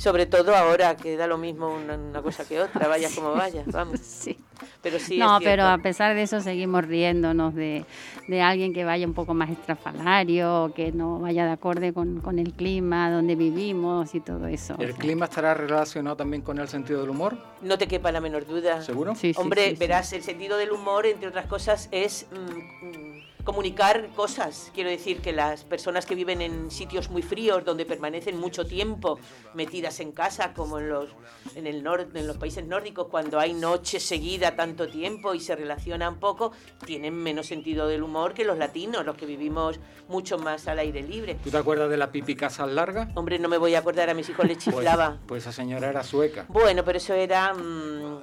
[0.00, 4.00] Sobre todo ahora, que da lo mismo una, cosa que otra, vaya como vaya, vamos.
[4.00, 4.34] Sí.
[4.80, 7.84] Pero sí no, pero a pesar de eso seguimos riéndonos de,
[8.26, 12.38] de, alguien que vaya un poco más estrafalario, que no vaya de acorde con, con,
[12.38, 14.74] el clima donde vivimos y todo eso.
[14.78, 17.36] ¿El clima estará relacionado también con el sentido del humor?
[17.60, 18.80] No te quepa la menor duda.
[18.80, 19.14] ¿Seguro?
[19.14, 22.26] Sí, Hombre, verás, el sentido del humor, entre otras cosas, es...
[22.32, 23.19] Mm, mm,
[23.50, 24.70] comunicar cosas.
[24.72, 29.18] Quiero decir que las personas que viven en sitios muy fríos, donde permanecen mucho tiempo
[29.54, 31.08] metidas en casa, como en los,
[31.56, 35.56] en el norte, en los países nórdicos, cuando hay noche seguida tanto tiempo y se
[35.56, 36.52] relacionan poco,
[36.86, 41.02] tienen menos sentido del humor que los latinos, los que vivimos mucho más al aire
[41.02, 41.36] libre.
[41.42, 43.08] ¿Tú te acuerdas de la pipi casa larga?
[43.16, 45.18] Hombre, no me voy a acordar, a mis hijos les pues, chiflaba.
[45.26, 46.46] Pues, esa señora era sueca.
[46.46, 48.20] Bueno, pero eso era mm,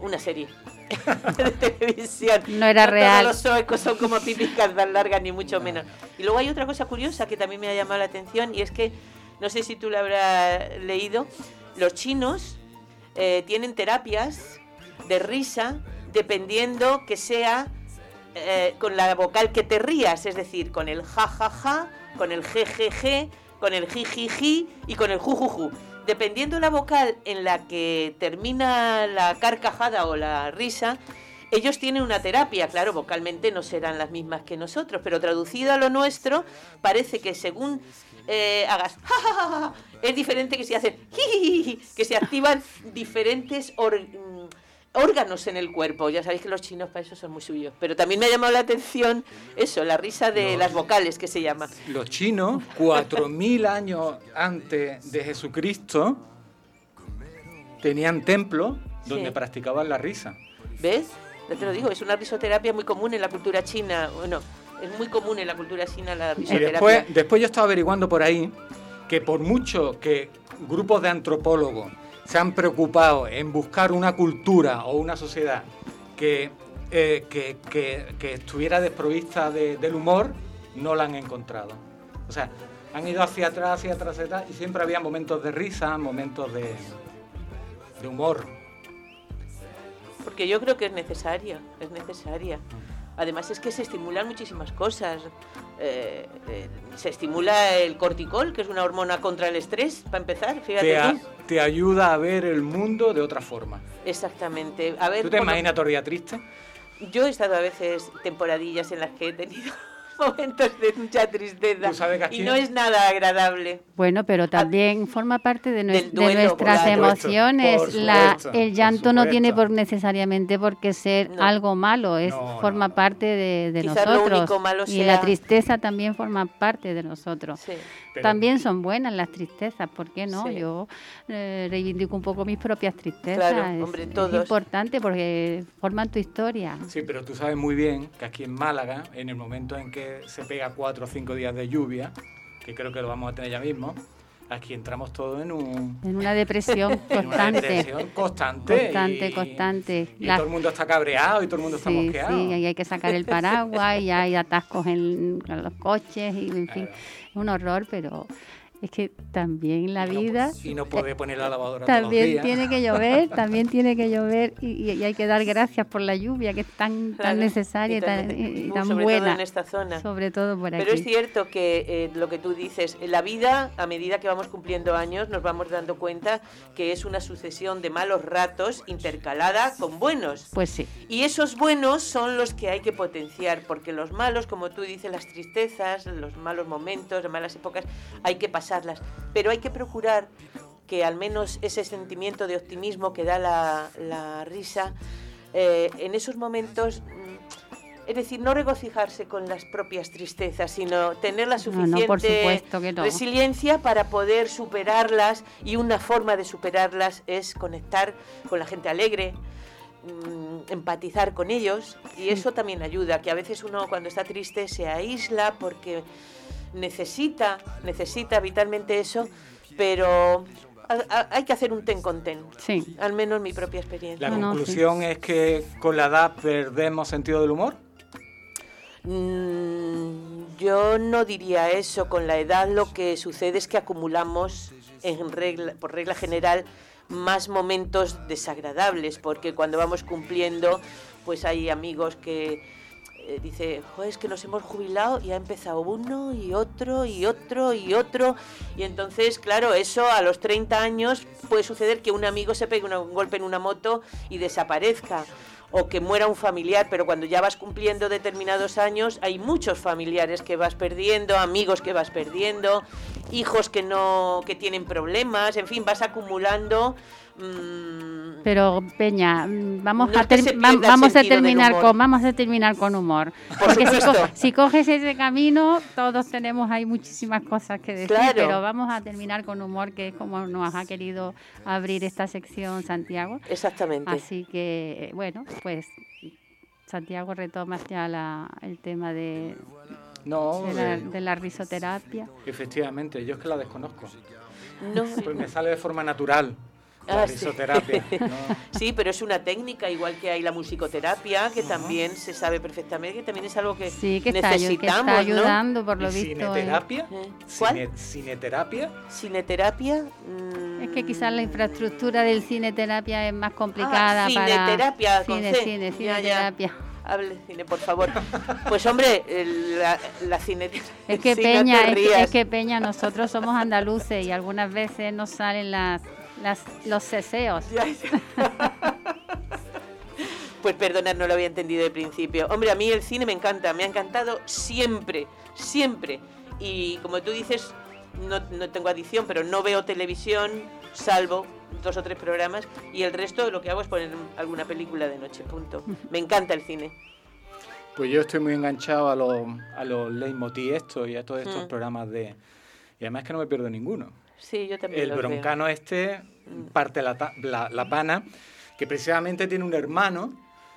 [0.00, 0.48] una serie.
[1.36, 2.42] de televisión.
[2.48, 3.24] No era real.
[3.24, 5.84] Todos los suecos son como típicas tan largas, ni mucho menos.
[6.18, 8.70] Y luego hay otra cosa curiosa que también me ha llamado la atención y es
[8.70, 8.92] que,
[9.40, 11.26] no sé si tú lo habrás leído,
[11.76, 12.58] los chinos
[13.14, 14.60] eh, tienen terapias
[15.08, 15.80] de risa
[16.12, 17.68] dependiendo que sea
[18.34, 22.32] eh, con la vocal que te rías, es decir, con el ja ja ja, con
[22.32, 23.28] el jejeje,
[23.60, 25.70] con el jijiji y con el jujuju
[26.08, 30.98] dependiendo la vocal en la que termina la carcajada o la risa,
[31.50, 35.76] ellos tienen una terapia, claro, vocalmente no serán las mismas que nosotros, pero traducido a
[35.76, 36.46] lo nuestro,
[36.80, 37.82] parece que según
[38.26, 38.96] eh, hagas
[40.02, 40.94] es diferente que si haces
[41.96, 42.62] que se activan
[42.94, 43.74] diferentes
[44.98, 46.10] órganos en el cuerpo.
[46.10, 47.72] Ya sabéis que los chinos para eso son muy suyos.
[47.78, 49.24] Pero también me ha llamado la atención
[49.56, 51.68] eso, la risa de las vocales, que se llama.
[51.88, 56.16] Los chinos, cuatro mil años antes de Jesucristo,
[57.80, 58.76] tenían templos
[59.06, 60.36] donde practicaban la risa.
[60.80, 61.06] ¿Ves?
[61.48, 64.10] Ya te lo digo, es una risoterapia muy común en la cultura china.
[64.14, 64.40] Bueno,
[64.82, 66.72] es muy común en la cultura china la risoterapia.
[66.72, 68.52] después, después yo estaba averiguando por ahí
[69.08, 70.28] que por mucho que
[70.68, 71.90] grupos de antropólogos
[72.28, 75.62] se han preocupado en buscar una cultura o una sociedad
[76.14, 76.50] que,
[76.90, 80.34] eh, que, estuviera desprovista del humor,
[80.76, 81.70] no la han encontrado.
[82.28, 82.50] O sea,
[82.92, 86.52] han ido hacia atrás, hacia atrás, hacia atrás, y siempre había momentos de risa, momentos
[86.52, 86.74] de,
[88.02, 88.44] de humor.
[90.22, 92.60] Porque yo creo que es necesaria, es necesaria.
[93.16, 95.22] Además es que se estimulan muchísimas cosas.
[95.80, 100.60] Eh, eh, se estimula el corticol, que es una hormona contra el estrés, para empezar,
[100.60, 103.80] fíjate te, te ayuda a ver el mundo de otra forma.
[104.04, 104.96] Exactamente.
[104.98, 106.40] A ver, ¿Tú te imaginas tu día triste?
[107.12, 109.72] Yo he estado a veces temporadillas en las que he tenido
[110.18, 111.90] momentos de mucha tristeza.
[112.30, 113.82] y no es nada agradable.
[113.96, 117.94] Bueno, pero también forma parte de, nuestras emociones.
[117.94, 123.26] la, el llanto no tiene por necesariamente por qué ser algo malo, es forma parte
[123.26, 124.88] de, nosotros.
[124.88, 127.60] y la tristeza también forma parte de nosotros.
[128.22, 130.50] También son buenas las tristezas, ¿por qué no?
[130.50, 130.88] Yo
[131.28, 133.52] eh, reivindico un poco mis propias tristezas.
[133.74, 136.78] es, es importante porque forman tu historia.
[136.88, 140.20] Sí, pero tú sabes muy bien que aquí en Málaga, en el momento en que
[140.26, 142.12] se pega cuatro o cinco días de lluvia,
[142.64, 143.94] que creo que lo vamos a tener ya mismo,
[144.50, 145.98] aquí entramos todos en un...
[146.02, 147.60] En una depresión constante.
[147.60, 148.82] depresión constante.
[148.82, 150.16] Constante, constante.
[150.18, 152.36] Y, todo el mundo está cabreado y todo el mundo está mosqueado.
[152.36, 156.68] Sí, y hay que sacar el paraguas y hay atascos en, los coches y en
[156.68, 156.88] fin,
[157.30, 158.26] es un horror, pero
[158.80, 160.52] es que también la vida...
[160.62, 165.02] y no puede poner la lavadora También tiene que llover, también tiene que llover y,
[165.02, 168.70] hay que dar gracias por la lluvia que es tan, tan necesaria y tan, y
[168.70, 169.26] tan sobre buena.
[169.26, 170.00] Todo en esta zona.
[170.00, 170.84] Sobre todo por aquí.
[170.84, 174.46] Pero es cierto que eh, lo que tú dices, la vida, a medida que vamos
[174.46, 176.40] cumpliendo años, nos vamos dando cuenta
[176.76, 180.48] que es una sucesión de malos ratos intercalada con buenos.
[180.52, 180.86] Pues sí.
[181.08, 185.10] Y esos buenos son los que hay que potenciar, porque los malos, como tú dices,
[185.10, 187.84] las tristezas, los malos momentos, las malas épocas,
[188.22, 188.67] hay que pasar
[189.32, 190.28] pero hay que procurar
[190.88, 194.94] que al menos ese sentimiento de optimismo que da la, risa,
[195.52, 201.46] eh, en esos momentos, mm, es decir, no regocijarse con las propias tristezas, sino tener
[201.46, 202.62] la suficiente
[202.96, 208.14] resiliencia para poder superarlas y una forma de superarlas es conectar
[208.48, 209.34] con la gente alegre,
[210.04, 214.68] mm, empatizar con ellos y eso también ayuda, que a veces uno cuando está triste
[214.68, 216.02] se aísla porque
[216.74, 219.28] necesita, necesita vitalmente eso,
[219.76, 220.44] pero
[221.30, 222.44] hay que hacer un ten con ten.
[222.58, 222.96] Sí.
[222.98, 224.28] Al menos mi propia experiencia.
[224.28, 227.74] La conclusión es que con la edad perdemos sentido del humor.
[229.04, 232.08] Mm, yo no diría eso.
[232.08, 236.64] Con la edad lo que sucede es que acumulamos, en regla, por regla general,
[237.08, 240.80] más momentos desagradables, porque cuando vamos cumpliendo,
[241.24, 242.62] pues hay amigos que
[243.28, 247.74] eh, dice, es que nos hemos jubilado y ha empezado uno y otro y otro
[247.74, 248.36] y otro.
[248.74, 252.86] Y entonces, claro, eso a los 30 años puede suceder que un amigo se pegue
[252.86, 254.00] un golpe en una moto
[254.30, 255.26] y desaparezca
[255.70, 260.40] o que muera un familiar, pero cuando ya vas cumpliendo determinados años hay muchos familiares
[260.40, 262.82] que vas perdiendo, amigos que vas perdiendo,
[263.30, 266.96] hijos que no que tienen problemas, en fin, vas acumulando.
[268.42, 270.26] Pero Peña, mm, vamos a
[270.86, 273.32] vamos a terminar con vamos a terminar con humor.
[273.58, 273.86] Porque
[274.34, 279.44] si, coges ese camino, todos tenemos ahí muchísimas cosas que decir, pero vamos a terminar
[279.44, 281.34] con humor, que es como nos ha querido
[281.64, 283.40] abrir esta sección Santiago.
[283.48, 284.10] Exactamente.
[284.10, 285.86] Así que bueno, pues
[286.86, 289.56] Santiago retoma ya la, el tema de
[290.24, 292.28] no, de la, risoterapia.
[292.46, 294.08] Efectivamente, yo es que la desconozco.
[294.94, 295.04] No.
[295.22, 296.56] Pues me sale de forma natural.
[297.08, 297.26] La ah,
[298.78, 298.92] Sí.
[298.92, 303.24] pero es una técnica, igual que hay la musicoterapia, que también se sabe perfectamente, que
[303.24, 305.00] también es algo que, sí, que necesitamos.
[305.00, 306.52] Está, ayudando, por lo visto.
[306.54, 307.06] ¿Cineterapia?
[307.10, 307.32] ¿Eh?
[307.58, 307.90] ¿Cuál?
[307.96, 308.90] ¿Cineterapia?
[309.10, 310.04] ¿Cineterapia?
[310.26, 310.82] Mm.
[310.82, 315.40] Es que quizás la infraestructura del cineterapia es más complicada ah, cineterapia, para...
[315.40, 316.72] Cine, cine, cineterapia.
[317.04, 318.10] hable cine, por favor.
[318.68, 319.24] Pues hombre,
[319.78, 320.70] la, la cine...
[321.08, 326.02] Es que Peña, es, que Peña, nosotros somos andaluces y algunas veces nos salen las
[326.42, 327.64] las, los ceseos.
[330.62, 332.46] pues perdonad, no lo había entendido de principio.
[332.48, 336.20] Hombre, a mí el cine me encanta, me ha encantado siempre, siempre.
[336.58, 337.72] Y como tú dices,
[338.28, 340.50] no, no tengo adicción, pero no veo televisión,
[340.92, 341.46] salvo
[341.82, 345.18] dos o tres programas, y el resto lo que hago es poner alguna película de
[345.18, 345.84] noche, punto.
[346.10, 346.90] Me encanta el cine.
[347.96, 351.64] Pues yo estoy muy enganchado a los, a los leitmotiv estos y a todos estos
[351.64, 351.68] mm.
[351.68, 352.36] programas de...
[353.00, 354.12] Y además que no me pierdo ninguno.
[354.38, 355.02] Sí, yo también.
[355.02, 356.72] El broncano este mm.
[356.72, 357.16] parte la,
[357.70, 358.22] la, pana,
[358.78, 360.32] que precisamente tiene un hermano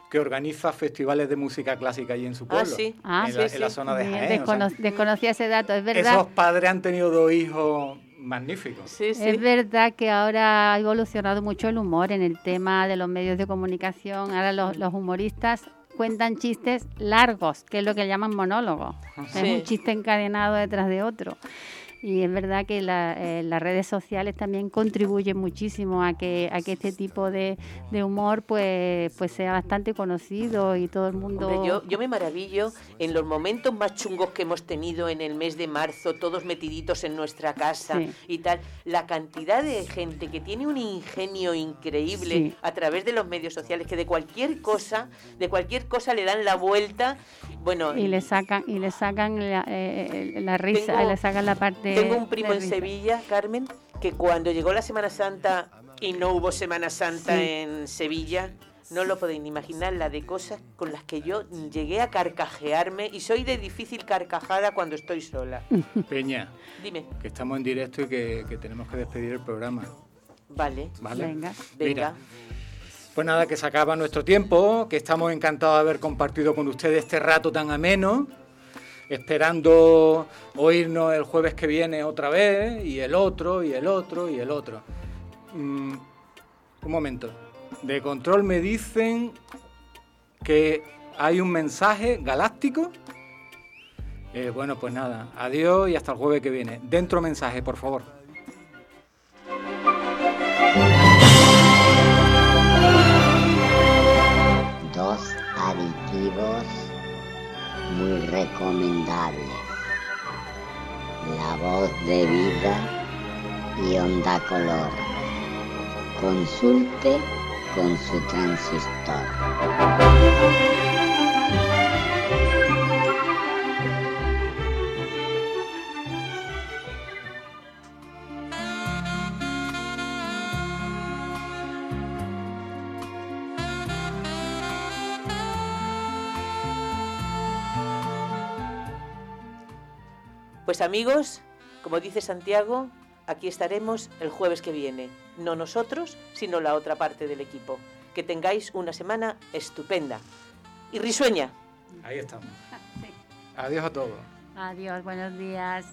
[0.09, 2.74] que organiza festivales de música clásica allí en su ah, pueblo.
[2.74, 2.95] Ah, sí.
[3.03, 4.43] Ah, en, la, en la zona de Jaén.
[4.80, 6.14] desconocía ese dato, es verdad.
[6.14, 8.89] Esos padres han tenido dos hijos magníficos.
[8.89, 9.24] Sí, sí.
[9.28, 13.38] Es verdad que ahora ha evolucionado mucho el humor en el tema de los medios
[13.38, 14.32] de comunicación.
[14.32, 15.64] Ahora los, los humoristas
[15.95, 18.95] cuentan chistes largos, que es lo que llaman monólogo.
[19.36, 21.38] Es un chiste encadenado detrás de otro.
[22.04, 26.72] Y es verdad que eh, las redes sociales también contribuyen muchísimo a que, a que
[26.72, 27.60] este tipo de,
[27.91, 31.64] humor pues, pues sea bastante conocido y todo el mundo...
[31.64, 35.58] yo, yo me maravillo en los momentos más chungos que hemos tenido en el mes
[35.58, 40.66] de marzo, todos metiditos en nuestra casa y tal, la cantidad de gente que tiene
[40.66, 45.88] un ingenio increíble a través de los medios sociales, que de cualquier cosa, de cualquier
[45.88, 47.18] cosa le dan la vuelta,
[47.64, 47.95] bueno...
[47.95, 51.91] Y le sacan, y le sacan la, eh, eh, risa, y le sacan la parte
[51.96, 53.68] tengo un primo en Sevilla, Carmen,
[54.00, 55.70] que cuando llegó la Semana Santa
[56.00, 58.52] y no hubo Semana Santa en Sevilla,
[58.89, 63.10] no lo podéis ni imaginar la de cosas con las que yo llegué a carcajearme
[63.12, 65.64] y soy de difícil carcajada cuando estoy sola.
[66.10, 66.50] Peña,
[66.84, 67.06] dime.
[67.22, 69.84] Que estamos en directo y que, tenemos que despedir el programa.
[70.50, 70.89] Vale.
[71.00, 71.28] Vale.
[71.28, 71.54] Venga.
[71.78, 72.14] Venga.
[73.16, 77.06] pues nada, que se acaba nuestro tiempo, que estamos encantados de haber compartido con ustedes
[77.06, 78.28] este rato tan ameno
[79.12, 84.39] esperando oírnos el jueves que viene otra vez, y el otro, y el otro, y
[84.39, 84.82] el otro.
[85.53, 85.93] Mm,
[86.84, 87.30] un momento.
[87.82, 89.34] De control me dicen
[90.43, 90.82] que
[91.18, 92.91] hay un mensaje galáctico
[94.34, 96.80] Eh, bueno, pues nada, adiós y hasta el jueves que viene.
[96.84, 98.20] Dentro mensaje, por favor.
[108.02, 109.47] Muy recomendables.
[111.38, 112.76] La voz de vida
[113.88, 114.89] y onda color.
[116.20, 117.18] Consulte
[117.76, 120.31] con su transistor.
[140.82, 141.42] Pues amigos,
[141.84, 142.90] como dice Santiago,
[143.28, 145.10] aquí estaremos el jueves que viene.
[145.38, 147.78] No nosotros, sino la otra parte del equipo.
[148.16, 150.20] Que tengáis una semana estupenda.
[150.92, 151.52] Y risueña.
[152.04, 152.48] Ahí estamos.
[153.56, 154.18] Adiós a todos.
[154.56, 155.86] Adiós, buenos días.